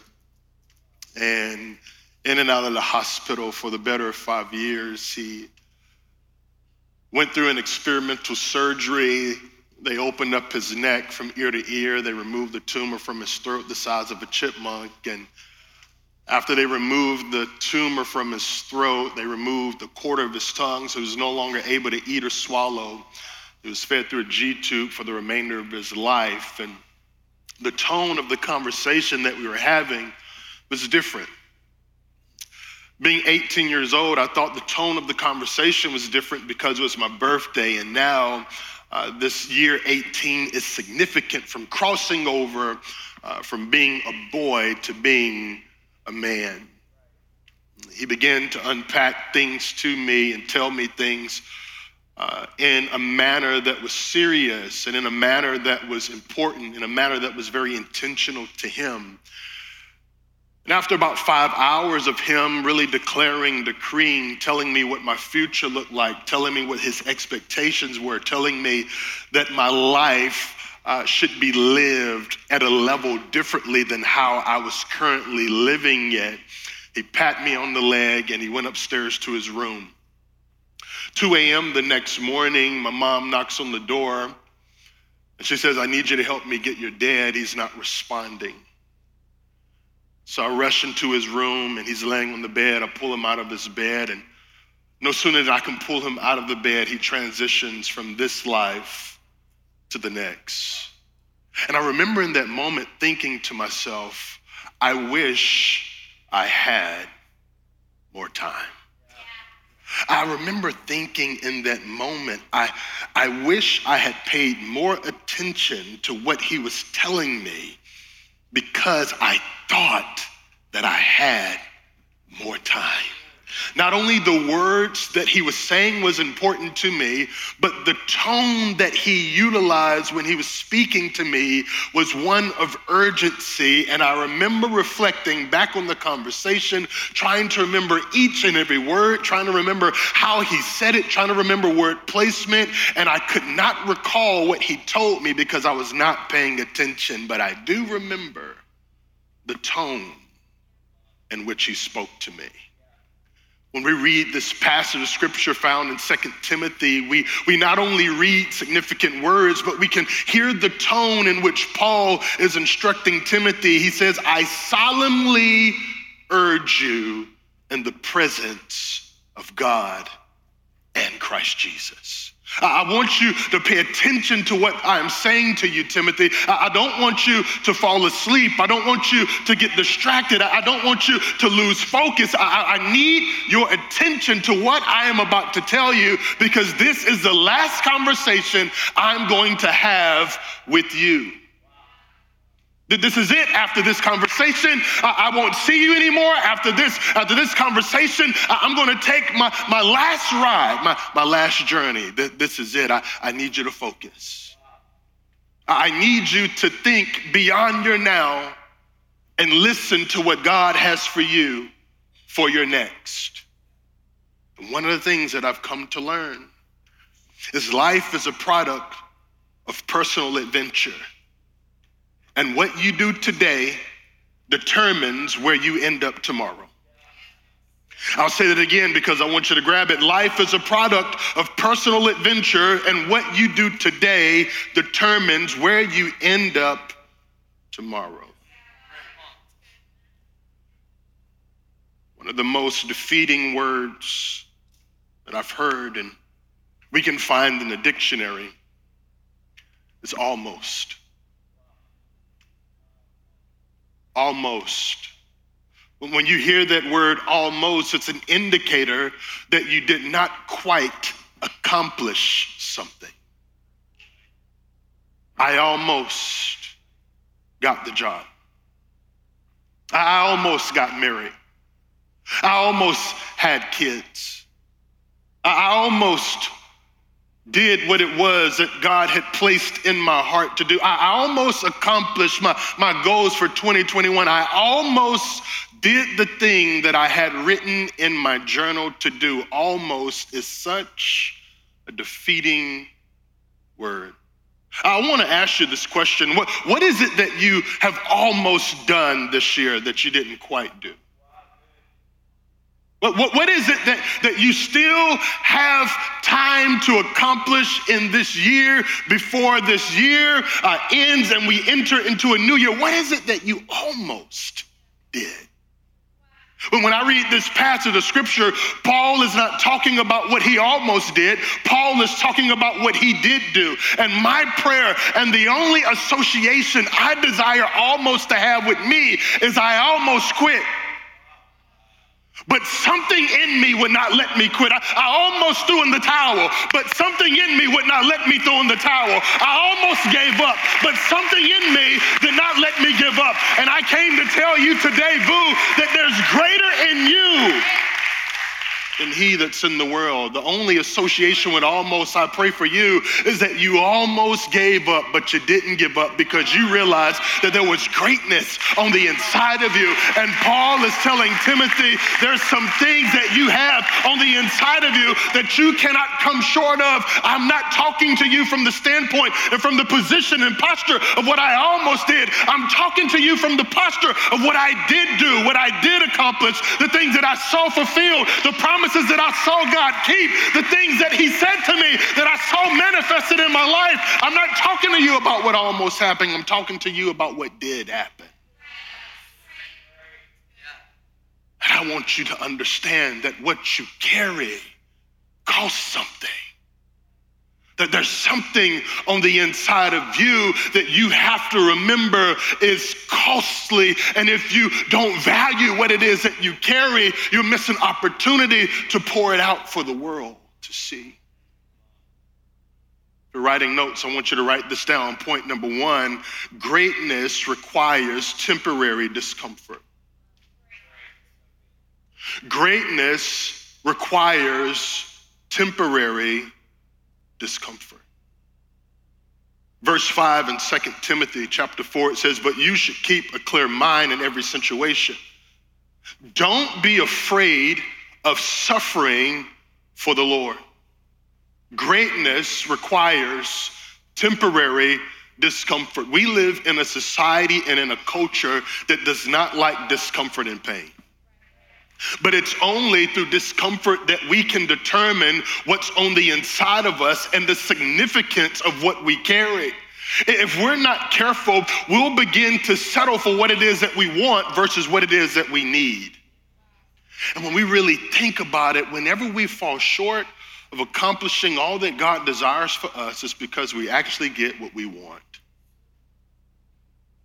and 1.19 1.77
in 2.25 2.37
and 2.37 2.49
out 2.49 2.65
of 2.65 2.73
the 2.73 2.81
hospital 2.81 3.51
for 3.51 3.71
the 3.71 3.77
better 3.77 4.09
of 4.09 4.15
five 4.15 4.53
years. 4.53 5.13
He 5.13 5.47
went 7.11 7.31
through 7.31 7.49
an 7.49 7.57
experimental 7.57 8.35
surgery. 8.35 9.35
They 9.81 9.97
opened 9.97 10.35
up 10.35 10.51
his 10.51 10.75
neck 10.75 11.11
from 11.11 11.31
ear 11.37 11.51
to 11.51 11.73
ear. 11.73 12.01
They 12.01 12.13
removed 12.13 12.53
the 12.53 12.59
tumor 12.59 12.99
from 12.99 13.21
his 13.21 13.37
throat 13.37 13.67
the 13.69 13.75
size 13.75 14.11
of 14.11 14.21
a 14.21 14.25
chipmunk. 14.27 14.91
And 15.09 15.25
after 16.29 16.53
they 16.53 16.65
removed 16.65 17.31
the 17.31 17.47
tumor 17.59 18.03
from 18.03 18.31
his 18.31 18.61
throat, 18.61 19.15
they 19.15 19.25
removed 19.25 19.81
a 19.81 19.87
quarter 19.87 20.23
of 20.23 20.33
his 20.33 20.53
tongue, 20.53 20.87
so 20.87 20.99
he 20.99 21.05
was 21.05 21.17
no 21.17 21.31
longer 21.31 21.59
able 21.65 21.89
to 21.89 22.01
eat 22.07 22.23
or 22.23 22.29
swallow. 22.29 23.03
He 23.63 23.69
was 23.69 23.83
fed 23.83 24.09
through 24.09 24.21
a 24.21 24.25
G 24.25 24.59
tube 24.61 24.91
for 24.91 25.03
the 25.03 25.13
remainder 25.13 25.59
of 25.59 25.71
his 25.71 25.95
life. 25.95 26.59
And 26.59 26.71
the 27.61 27.71
tone 27.71 28.19
of 28.19 28.29
the 28.29 28.37
conversation 28.37 29.23
that 29.23 29.35
we 29.35 29.47
were 29.47 29.57
having 29.57 30.13
was 30.69 30.87
different. 30.87 31.29
Being 33.01 33.23
18 33.25 33.67
years 33.67 33.93
old, 33.93 34.19
I 34.19 34.27
thought 34.27 34.53
the 34.53 34.61
tone 34.61 34.97
of 34.97 35.07
the 35.07 35.13
conversation 35.13 35.93
was 35.93 36.09
different 36.09 36.47
because 36.47 36.79
it 36.79 36.83
was 36.83 36.97
my 36.97 37.07
birthday, 37.07 37.77
and 37.77 37.91
now 37.91 38.45
uh, 38.91 39.17
this 39.19 39.49
year 39.49 39.79
18 39.85 40.49
is 40.53 40.65
significant 40.65 41.43
from 41.43 41.65
crossing 41.67 42.27
over 42.27 42.77
uh, 43.23 43.41
from 43.41 43.69
being 43.69 44.01
a 44.05 44.31
boy 44.31 44.73
to 44.81 44.93
being 44.93 45.61
a 46.09 46.11
man. 46.11 46.67
He 47.93 48.05
began 48.05 48.49
to 48.49 48.69
unpack 48.69 49.31
things 49.31 49.71
to 49.73 49.95
me 49.95 50.33
and 50.33 50.49
tell 50.49 50.69
me 50.69 50.87
things 50.87 51.41
uh, 52.17 52.47
in 52.57 52.89
a 52.91 52.99
manner 52.99 53.61
that 53.61 53.81
was 53.81 53.93
serious 53.93 54.87
and 54.87 54.95
in 54.95 55.05
a 55.05 55.11
manner 55.11 55.57
that 55.59 55.87
was 55.87 56.09
important, 56.09 56.75
in 56.75 56.83
a 56.83 56.87
manner 56.87 57.19
that 57.19 57.35
was 57.35 57.47
very 57.47 57.77
intentional 57.77 58.47
to 58.57 58.67
him. 58.67 59.19
And 60.65 60.73
after 60.73 60.95
about 60.95 61.17
five 61.17 61.51
hours 61.55 62.07
of 62.07 62.19
him 62.19 62.65
really 62.65 62.87
declaring, 62.87 63.63
decreeing, 63.63 64.39
telling 64.39 64.73
me 64.73 64.83
what 64.83 65.01
my 65.01 65.15
future 65.15 65.67
looked 65.67 65.93
like, 65.93 66.25
telling 66.25 66.53
me 66.53 66.65
what 66.65 66.79
his 66.79 67.07
expectations 67.07 67.99
were, 67.99 68.19
telling 68.19 68.61
me 68.61 68.85
that 69.31 69.51
my 69.51 69.69
life 69.69 70.58
uh, 70.89 71.05
should 71.05 71.39
be 71.39 71.51
lived 71.53 72.39
at 72.49 72.63
a 72.63 72.67
level 72.67 73.19
differently 73.29 73.83
than 73.83 74.01
how 74.01 74.39
I 74.39 74.57
was 74.57 74.83
currently 74.85 75.47
living 75.47 76.13
it. 76.13 76.39
he 76.95 77.03
pat 77.03 77.43
me 77.43 77.55
on 77.55 77.75
the 77.75 77.81
leg 77.81 78.31
and 78.31 78.41
he 78.41 78.49
went 78.49 78.65
upstairs 78.65 79.19
to 79.19 79.31
his 79.31 79.51
room. 79.51 79.89
2 81.13 81.35
a.m. 81.35 81.73
the 81.73 81.81
next 81.83 82.19
morning, 82.19 82.79
my 82.79 82.89
mom 82.89 83.29
knocks 83.29 83.59
on 83.59 83.71
the 83.71 83.79
door 83.79 84.33
and 85.37 85.45
she 85.45 85.57
says, 85.57 85.77
I 85.77 85.85
need 85.85 86.09
you 86.09 86.17
to 86.17 86.23
help 86.23 86.47
me 86.47 86.57
get 86.57 86.79
your 86.79 86.89
dad. 86.89 87.35
He's 87.35 87.55
not 87.55 87.77
responding. 87.77 88.55
So 90.25 90.43
I 90.43 90.49
rush 90.49 90.83
into 90.83 91.11
his 91.11 91.27
room 91.27 91.77
and 91.77 91.85
he's 91.85 92.01
laying 92.01 92.33
on 92.33 92.41
the 92.41 92.49
bed. 92.49 92.81
I 92.81 92.87
pull 92.87 93.13
him 93.13 93.25
out 93.25 93.37
of 93.37 93.47
his 93.47 93.67
bed, 93.67 94.09
and 94.09 94.23
no 95.01 95.11
sooner 95.11 95.43
than 95.43 95.53
I 95.53 95.59
can 95.59 95.77
pull 95.77 96.01
him 96.01 96.17
out 96.19 96.39
of 96.39 96.47
the 96.47 96.55
bed, 96.55 96.87
he 96.87 96.97
transitions 96.97 97.87
from 97.87 98.17
this 98.17 98.47
life 98.47 99.08
to 99.89 99.97
the 99.97 100.09
next. 100.09 100.89
And 101.67 101.75
I 101.75 101.87
remember 101.87 102.21
in 102.21 102.33
that 102.33 102.47
moment 102.47 102.87
thinking 102.99 103.39
to 103.41 103.53
myself, 103.53 104.39
I 104.81 105.11
wish 105.11 106.09
I 106.31 106.45
had 106.45 107.07
more 108.13 108.29
time. 108.29 108.67
I 110.07 110.31
remember 110.31 110.71
thinking 110.71 111.37
in 111.41 111.63
that 111.63 111.83
moment, 111.83 112.41
I, 112.53 112.69
I 113.15 113.45
wish 113.45 113.81
I 113.85 113.97
had 113.97 114.15
paid 114.25 114.57
more 114.61 114.95
attention 115.03 115.99
to 116.03 116.13
what 116.13 116.41
he 116.41 116.59
was 116.59 116.85
telling 116.93 117.43
me 117.43 117.77
because 118.53 119.13
I 119.19 119.39
thought 119.67 120.21
that 120.71 120.85
I 120.85 120.93
had 120.93 121.59
more 122.43 122.57
time. 122.57 123.03
Not 123.75 123.93
only 123.93 124.19
the 124.19 124.47
words 124.51 125.11
that 125.13 125.27
he 125.27 125.41
was 125.41 125.55
saying 125.55 126.01
was 126.01 126.19
important 126.19 126.75
to 126.77 126.91
me, 126.91 127.27
but 127.59 127.85
the 127.85 127.95
tone 128.07 128.77
that 128.77 128.93
he 128.93 129.35
utilized 129.35 130.13
when 130.13 130.25
he 130.25 130.35
was 130.35 130.47
speaking 130.47 131.11
to 131.13 131.23
me 131.23 131.63
was 131.93 132.13
one 132.13 132.51
of 132.59 132.77
urgency. 132.87 133.89
And 133.89 134.01
I 134.01 134.21
remember 134.21 134.67
reflecting 134.67 135.49
back 135.49 135.75
on 135.75 135.87
the 135.87 135.95
conversation, 135.95 136.87
trying 136.89 137.49
to 137.49 137.61
remember 137.61 137.99
each 138.13 138.43
and 138.43 138.57
every 138.57 138.77
word, 138.77 139.23
trying 139.23 139.45
to 139.45 139.51
remember 139.51 139.91
how 139.95 140.41
he 140.41 140.61
said 140.61 140.95
it, 140.95 141.05
trying 141.05 141.29
to 141.29 141.33
remember 141.33 141.73
word 141.73 142.05
placement. 142.07 142.69
And 142.95 143.09
I 143.09 143.19
could 143.19 143.45
not 143.45 143.87
recall 143.87 144.47
what 144.47 144.61
he 144.61 144.77
told 144.85 145.23
me 145.23 145.33
because 145.33 145.65
I 145.65 145.71
was 145.71 145.93
not 145.93 146.29
paying 146.29 146.59
attention, 146.59 147.27
but 147.27 147.41
I 147.41 147.53
do 147.65 147.85
remember 147.87 148.55
the 149.45 149.55
tone 149.55 150.11
in 151.31 151.45
which 151.45 151.65
he 151.65 151.73
spoke 151.73 152.09
to 152.19 152.31
me. 152.31 152.47
When 153.71 153.83
we 153.83 153.91
read 153.91 154.33
this 154.33 154.51
passage 154.51 155.01
of 155.01 155.07
scripture 155.07 155.53
found 155.53 155.89
in 155.89 155.97
2 155.97 156.15
Timothy, 156.41 157.07
we, 157.07 157.27
we 157.45 157.55
not 157.55 157.77
only 157.77 158.09
read 158.09 158.51
significant 158.51 159.23
words, 159.23 159.61
but 159.61 159.77
we 159.77 159.87
can 159.87 160.07
hear 160.25 160.53
the 160.53 160.69
tone 160.69 161.27
in 161.27 161.43
which 161.43 161.71
Paul 161.75 162.19
is 162.39 162.55
instructing 162.55 163.23
Timothy. 163.25 163.77
He 163.77 163.91
says, 163.91 164.17
I 164.25 164.43
solemnly 164.45 165.75
urge 166.31 166.81
you 166.81 167.27
in 167.69 167.83
the 167.83 167.91
presence 167.91 169.13
of 169.35 169.55
God 169.55 170.09
and 170.95 171.19
Christ 171.19 171.59
Jesus. 171.59 172.28
I 172.61 172.83
want 172.91 173.21
you 173.21 173.33
to 173.51 173.59
pay 173.59 173.79
attention 173.79 174.43
to 174.45 174.59
what 174.59 174.75
I'm 174.83 175.09
saying 175.09 175.55
to 175.57 175.67
you, 175.67 175.83
Timothy. 175.83 176.29
I 176.47 176.69
don't 176.73 176.99
want 177.01 177.27
you 177.27 177.43
to 177.63 177.73
fall 177.73 178.05
asleep. 178.05 178.59
I 178.59 178.67
don't 178.67 178.85
want 178.85 179.11
you 179.11 179.25
to 179.45 179.55
get 179.55 179.75
distracted. 179.75 180.41
I 180.41 180.61
don't 180.61 180.83
want 180.83 181.07
you 181.07 181.19
to 181.19 181.47
lose 181.47 181.81
focus. 181.81 182.35
I, 182.37 182.77
need 182.91 183.23
your 183.49 183.71
attention 183.71 184.41
to 184.43 184.63
what 184.63 184.81
I 184.83 185.09
am 185.09 185.19
about 185.19 185.53
to 185.53 185.61
tell 185.61 185.93
you 185.93 186.17
because 186.39 186.73
this 186.75 187.05
is 187.05 187.21
the 187.21 187.33
last 187.33 187.83
conversation 187.83 188.71
I'm 188.95 189.27
going 189.27 189.57
to 189.57 189.71
have 189.71 190.39
with 190.67 190.95
you. 190.95 191.33
This 192.89 193.17
is 193.17 193.29
it 193.29 193.47
after 193.49 193.83
this 193.83 194.01
conversation. 194.01 194.81
I, 195.03 195.31
won't 195.35 195.53
see 195.53 195.83
you 195.83 195.95
anymore 195.95 196.33
after 196.33 196.71
this, 196.71 196.97
after 197.15 197.35
this 197.35 197.53
conversation. 197.53 198.33
I, 198.49 198.61
am 198.63 198.75
going 198.75 198.97
to 198.97 199.05
take 199.05 199.31
my, 199.35 199.53
my 199.69 199.81
last 199.81 200.31
ride, 200.31 200.81
my, 200.83 200.99
my 201.13 201.23
last 201.23 201.67
journey. 201.67 202.09
This 202.09 202.57
is 202.57 202.75
it. 202.75 202.89
I, 202.89 203.03
I 203.21 203.31
need 203.31 203.55
you 203.55 203.63
to 203.63 203.71
focus. 203.71 204.57
I 205.67 205.91
need 205.99 206.31
you 206.31 206.47
to 206.47 206.69
think 206.69 207.27
beyond 207.31 207.85
your 207.85 207.99
now 207.99 208.55
and 209.37 209.53
listen 209.53 210.05
to 210.07 210.21
what 210.21 210.43
God 210.43 210.75
has 210.75 211.05
for 211.05 211.21
you 211.21 211.69
for 212.25 212.49
your 212.49 212.65
next. 212.65 213.43
One 214.71 214.83
of 214.83 214.91
the 214.91 214.99
things 214.99 215.31
that 215.33 215.45
I've 215.45 215.61
come 215.61 215.87
to 215.89 216.01
learn 216.01 216.49
is 217.53 217.71
life 217.71 218.15
is 218.15 218.25
a 218.25 218.33
product 218.33 218.95
of 219.67 219.85
personal 219.85 220.37
adventure. 220.37 220.91
And 222.35 222.55
what 222.55 222.81
you 222.81 222.91
do 222.91 223.13
today 223.13 223.75
determines 224.49 225.37
where 225.37 225.55
you 225.55 225.81
end 225.83 226.03
up 226.03 226.21
tomorrow. 226.21 226.69
I'll 228.15 228.29
say 228.29 228.47
that 228.47 228.59
again 228.59 228.93
because 228.93 229.21
I 229.21 229.25
want 229.29 229.49
you 229.49 229.55
to 229.55 229.61
grab 229.61 229.91
it. 229.91 230.01
Life 230.01 230.39
is 230.39 230.53
a 230.53 230.59
product 230.59 231.17
of 231.35 231.49
personal 231.57 232.07
adventure, 232.07 232.79
and 232.87 233.09
what 233.09 233.37
you 233.37 233.53
do 233.53 233.69
today 233.69 234.47
determines 234.73 235.57
where 235.57 235.81
you 235.81 236.11
end 236.21 236.55
up 236.55 236.93
tomorrow. 237.71 238.27
One 242.15 242.27
of 242.27 242.37
the 242.37 242.43
most 242.43 242.87
defeating 242.87 243.53
words 243.53 244.45
that 245.25 245.35
I've 245.35 245.51
heard, 245.51 245.97
and 245.97 246.11
we 246.91 247.01
can 247.01 247.17
find 247.17 247.61
in 247.61 247.67
the 247.67 247.77
dictionary, 247.77 248.49
is 250.03 250.13
almost. 250.13 250.95
Almost. 254.15 254.97
When 255.99 256.25
you 256.25 256.37
hear 256.37 256.65
that 256.65 256.89
word 256.91 257.19
almost, 257.27 257.93
it's 257.93 258.07
an 258.07 258.21
indicator 258.27 259.11
that 259.51 259.67
you 259.67 259.81
did 259.81 260.03
not 260.03 260.31
quite 260.47 261.13
accomplish 261.41 262.55
something. 262.57 263.11
I 265.37 265.57
almost 265.57 266.57
got 267.61 267.85
the 267.85 267.91
job. 267.91 268.25
I 269.91 270.19
almost 270.29 270.75
got 270.75 270.99
married. 270.99 271.31
I 272.43 272.51
almost 272.51 273.13
had 273.37 273.71
kids. 273.71 274.45
I 275.43 275.71
almost 275.71 276.49
did 277.51 277.87
what 277.87 278.01
it 278.01 278.17
was 278.17 278.57
that 278.57 278.69
God 278.81 279.09
had 279.09 279.23
placed 279.33 279.85
in 279.85 279.97
my 279.97 280.21
heart 280.21 280.57
to 280.57 280.63
do. 280.63 280.79
I 280.81 281.07
almost 281.13 281.63
accomplished 281.63 282.41
my, 282.41 282.59
my 282.77 282.99
goals 283.03 283.35
for 283.35 283.47
2021. 283.47 284.27
I 284.27 284.47
almost 284.53 285.43
did 285.81 286.17
the 286.17 286.25
thing 286.25 286.81
that 286.83 286.95
I 286.95 287.07
had 287.07 287.33
written 287.45 287.89
in 287.97 288.15
my 288.15 288.37
journal 288.39 288.91
to 288.99 289.09
do. 289.09 289.43
Almost 289.51 290.33
is 290.33 290.45
such 290.45 291.41
a 291.87 291.91
defeating 291.91 292.87
word. 293.77 294.13
I 294.83 294.99
want 295.09 295.21
to 295.21 295.27
ask 295.27 295.59
you 295.59 295.65
this 295.65 295.87
question. 295.87 296.35
What, 296.35 296.49
what 296.65 296.83
is 296.83 297.01
it 297.01 297.15
that 297.17 297.41
you 297.41 297.61
have 297.79 297.97
almost 298.09 298.85
done 298.85 299.31
this 299.31 299.57
year 299.57 299.79
that 299.79 300.05
you 300.05 300.11
didn't 300.11 300.39
quite 300.39 300.79
do? 300.79 300.93
What, 302.99 303.17
what, 303.17 303.33
what 303.33 303.47
is 303.47 303.69
it 303.69 303.77
that, 303.85 304.19
that 304.23 304.39
you 304.39 304.51
still 304.51 305.15
have 305.17 305.87
time 306.21 306.81
to 306.81 306.99
accomplish 306.99 307.87
in 307.89 308.11
this 308.11 308.35
year 308.35 308.83
before 309.07 309.61
this 309.61 309.97
year 309.97 310.43
uh, 310.63 310.77
ends 310.91 311.31
and 311.31 311.47
we 311.47 311.63
enter 311.69 312.05
into 312.05 312.33
a 312.33 312.37
new 312.37 312.55
year? 312.55 312.77
What 312.77 312.93
is 312.93 313.13
it 313.13 313.25
that 313.27 313.45
you 313.45 313.63
almost 313.69 314.65
did? 315.13 315.31
But 316.71 316.83
when 316.83 316.91
I 316.91 317.07
read 317.07 317.25
this 317.31 317.47
passage 317.47 317.95
of 317.95 318.03
scripture, 318.03 318.51
Paul 318.83 319.21
is 319.21 319.33
not 319.33 319.61
talking 319.61 319.99
about 319.99 320.29
what 320.29 320.41
he 320.41 320.57
almost 320.57 321.15
did. 321.15 321.39
Paul 321.63 322.01
is 322.01 322.13
talking 322.15 322.51
about 322.51 322.81
what 322.81 322.97
he 322.97 323.13
did 323.21 323.41
do. 323.53 323.77
And 323.97 324.11
my 324.21 324.43
prayer 324.57 324.93
and 325.15 325.33
the 325.33 325.47
only 325.47 325.83
association 325.83 326.85
I 326.91 327.15
desire 327.15 327.65
almost 327.75 328.27
to 328.29 328.35
have 328.35 328.67
with 328.67 328.79
me 328.81 329.17
is 329.41 329.57
I 329.57 329.77
almost 329.77 330.35
quit. 330.35 330.61
But 332.47 332.63
something 332.63 333.27
in 333.43 333.61
me 333.61 333.75
would 333.75 333.91
not 333.91 334.13
let 334.15 334.37
me 334.37 334.49
quit. 334.49 334.71
I, 334.71 334.79
I, 334.95 335.05
almost 335.09 335.67
threw 335.67 335.83
in 335.83 335.91
the 335.91 335.99
towel, 335.99 336.49
but 336.71 336.87
something 336.95 337.29
in 337.29 337.57
me 337.57 337.67
would 337.67 337.85
not 337.85 338.05
let 338.05 338.27
me 338.27 338.39
throw 338.39 338.61
in 338.61 338.67
the 338.67 338.79
towel. 338.79 339.19
I 339.41 339.51
almost 339.53 340.03
gave 340.13 340.39
up, 340.39 340.57
but 340.81 340.95
something 341.11 341.43
in 341.43 341.65
me 341.73 341.99
did 342.21 342.35
not 342.37 342.57
let 342.57 342.77
me 342.81 342.95
give 342.97 343.17
up. 343.19 343.35
And 343.59 343.69
I 343.69 343.81
came 343.83 344.15
to 344.17 344.25
tell 344.31 344.57
you 344.57 344.79
today, 344.79 345.19
Boo, 345.27 345.47
that 345.81 345.91
there's 345.91 346.17
greater 346.31 346.71
in 346.89 346.97
you 347.11 347.88
than 348.99 349.11
he 349.11 349.35
that's 349.35 349.63
in 349.63 349.77
the 349.77 349.85
world. 349.85 350.33
The 350.33 350.43
only 350.43 350.77
association 350.77 351.53
with 351.53 351.63
almost, 351.63 352.15
I 352.15 352.27
pray 352.27 352.51
for 352.51 352.65
you, 352.65 353.01
is 353.25 353.39
that 353.39 353.57
you 353.57 353.79
almost 353.79 354.51
gave 354.51 354.87
up, 354.87 355.05
but 355.11 355.33
you 355.33 355.39
didn't 355.39 355.77
give 355.77 355.97
up 355.97 356.17
because 356.17 356.53
you 356.53 356.71
realized 356.71 357.19
that 357.41 357.53
there 357.53 357.63
was 357.63 357.87
greatness 357.87 358.59
on 358.77 358.91
the 358.91 359.07
inside 359.07 359.63
of 359.63 359.73
you. 359.75 359.95
And 360.19 360.29
Paul 360.43 360.83
is 360.83 360.93
telling 360.99 361.31
Timothy, 361.47 361.95
there's 362.19 362.43
some 362.51 362.67
things 362.77 363.07
that 363.15 363.31
you 363.31 363.47
have 363.47 363.87
on 364.03 364.19
the 364.19 364.35
inside 364.35 364.83
of 364.83 364.93
you 364.93 365.15
that 365.31 365.55
you 365.55 365.73
cannot 365.79 366.11
come 366.19 366.43
short 366.43 366.83
of. 366.83 367.07
I'm 367.23 367.47
not 367.47 367.71
talking 367.71 368.19
to 368.19 368.27
you 368.27 368.43
from 368.45 368.67
the 368.67 368.71
standpoint 368.75 369.31
and 369.51 369.63
from 369.63 369.79
the 369.79 369.87
position 369.87 370.43
and 370.43 370.59
posture 370.59 370.99
of 371.15 371.23
what 371.23 371.39
I 371.39 371.55
almost 371.55 372.05
did. 372.05 372.27
I'm 372.51 372.67
talking 372.67 373.07
to 373.15 373.19
you 373.23 373.39
from 373.39 373.55
the 373.55 373.65
posture 373.71 374.11
of 374.35 374.43
what 374.43 374.59
I 374.59 374.75
did 374.91 375.07
do, 375.19 375.47
what 375.47 375.55
I 375.55 375.71
did 375.79 376.03
accomplish, 376.03 376.59
the 376.83 376.91
things 376.91 377.15
that 377.15 377.23
I 377.23 377.39
saw 377.47 377.71
fulfilled, 377.71 378.27
the 378.43 378.51
promise 378.59 378.88
promises 378.89 379.09
that 379.09 379.19
I 379.19 379.31
saw 379.45 379.63
God 379.71 379.93
keep, 380.05 380.29
the 380.53 380.67
things 380.69 380.99
that 380.99 381.13
He 381.13 381.29
said 381.29 381.57
to 381.65 381.73
me 381.73 381.97
that 382.15 382.27
I 382.27 382.37
saw 382.49 382.73
manifested 382.73 383.39
in 383.39 383.51
my 383.51 383.65
life. 383.65 383.99
I'm 384.21 384.33
not 384.33 384.49
talking 384.57 384.91
to 384.91 385.01
you 385.01 385.17
about 385.17 385.43
what 385.43 385.55
almost 385.55 385.99
happened, 385.99 386.31
I'm 386.31 386.43
talking 386.43 386.79
to 386.79 386.89
you 386.89 387.09
about 387.09 387.37
what 387.37 387.59
did 387.59 387.89
happen. 387.89 388.25
And 391.61 391.89
I 391.89 391.93
want 391.93 392.17
you 392.17 392.25
to 392.25 392.41
understand 392.41 393.23
that 393.23 393.33
what 393.41 393.77
you 393.77 393.85
carry 393.99 394.57
costs 395.45 395.79
something 395.79 396.29
that 397.79 397.91
there's 397.91 398.09
something 398.09 398.81
on 399.07 399.21
the 399.21 399.39
inside 399.39 399.93
of 399.93 400.03
you 400.17 400.53
that 400.73 400.89
you 400.89 401.09
have 401.09 401.49
to 401.49 401.57
remember 401.57 402.35
is 402.61 402.95
costly. 403.09 403.95
And 404.15 404.29
if 404.29 404.53
you 404.53 404.69
don't 404.89 405.19
value 405.23 405.77
what 405.77 405.89
it 405.89 406.03
is 406.03 406.21
that 406.23 406.43
you 406.43 406.53
carry, 406.53 407.11
you 407.31 407.41
miss 407.41 407.69
an 407.69 407.77
opportunity 407.81 408.67
to 408.89 408.99
pour 408.99 409.33
it 409.33 409.39
out 409.39 409.67
for 409.67 409.83
the 409.83 409.93
world 409.93 410.35
to 410.61 410.73
see. 410.73 411.17
If 413.29 413.35
you're 413.35 413.43
writing 413.43 413.75
notes, 413.75 414.03
I 414.03 414.13
want 414.13 414.29
you 414.29 414.37
to 414.37 414.43
write 414.43 414.69
this 414.69 414.83
down. 414.83 415.15
Point 415.15 415.47
number 415.47 415.67
one 415.79 416.21
greatness 416.59 417.47
requires 417.47 418.33
temporary 418.33 419.07
discomfort. 419.07 419.81
Greatness 422.47 423.79
requires 423.85 425.05
temporary 425.49 426.43
discomfort. 427.39 427.99
Verse 429.81 430.07
5 430.07 430.49
in 430.49 430.57
2 430.57 430.91
Timothy 431.01 431.47
chapter 431.47 431.83
4, 431.83 432.11
it 432.11 432.17
says, 432.17 432.39
But 432.39 432.57
you 432.57 432.75
should 432.75 433.01
keep 433.03 433.33
a 433.33 433.39
clear 433.39 433.67
mind 433.67 434.11
in 434.11 434.19
every 434.21 434.43
situation. 434.43 435.15
Don't 436.33 436.83
be 436.83 436.99
afraid 436.99 437.79
of 438.25 438.39
suffering 438.39 439.45
for 439.95 440.15
the 440.15 440.23
Lord. 440.23 440.57
Greatness 441.75 442.69
requires 442.69 443.71
temporary 444.15 444.99
discomfort. 445.39 446.09
We 446.09 446.25
live 446.25 446.61
in 446.65 446.79
a 446.79 446.85
society 446.85 447.61
and 447.67 447.79
in 447.79 447.91
a 447.91 447.97
culture 448.05 448.61
that 448.87 449.05
does 449.05 449.27
not 449.27 449.55
like 449.55 449.87
discomfort 449.87 450.47
and 450.47 450.61
pain. 450.61 450.91
But 452.21 452.33
it's 452.33 452.55
only 452.61 453.07
through 453.07 453.29
discomfort 453.29 454.07
that 454.07 454.19
we 454.29 454.43
can 454.43 454.65
determine 454.65 455.43
what's 455.65 455.91
on 455.97 456.13
the 456.13 456.31
inside 456.31 456.85
of 456.85 457.01
us 457.01 457.27
and 457.33 457.47
the 457.47 457.55
significance 457.55 458.61
of 458.61 458.83
what 458.83 459.03
we 459.03 459.17
carry. 459.23 459.73
If 460.27 460.57
we're 460.57 460.77
not 460.77 461.11
careful, 461.11 461.63
we'll 461.87 462.15
begin 462.15 462.59
to 462.59 462.75
settle 462.75 463.17
for 463.17 463.35
what 463.35 463.51
it 463.51 463.61
is 463.61 463.79
that 463.81 463.95
we 463.95 464.23
want 464.25 464.55
versus 464.55 464.87
what 464.87 465.03
it 465.03 465.11
is 465.11 465.35
that 465.35 465.49
we 465.49 465.63
need. 465.63 466.13
And 467.35 467.43
when 467.43 467.53
we 467.53 467.63
really 467.63 467.95
think 467.95 468.39
about 468.39 468.75
it, 468.75 468.89
whenever 468.91 469.29
we 469.29 469.45
fall 469.45 469.77
short 469.77 470.25
of 470.71 470.79
accomplishing 470.79 471.57
all 471.57 471.77
that 471.79 471.97
God 471.97 472.25
desires 472.25 472.73
for 472.73 472.89
us, 472.95 473.23
it's 473.23 473.33
because 473.33 473.73
we 473.73 473.89
actually 473.89 474.29
get 474.29 474.59
what 474.59 474.73
we 474.73 474.85
want. 474.85 475.21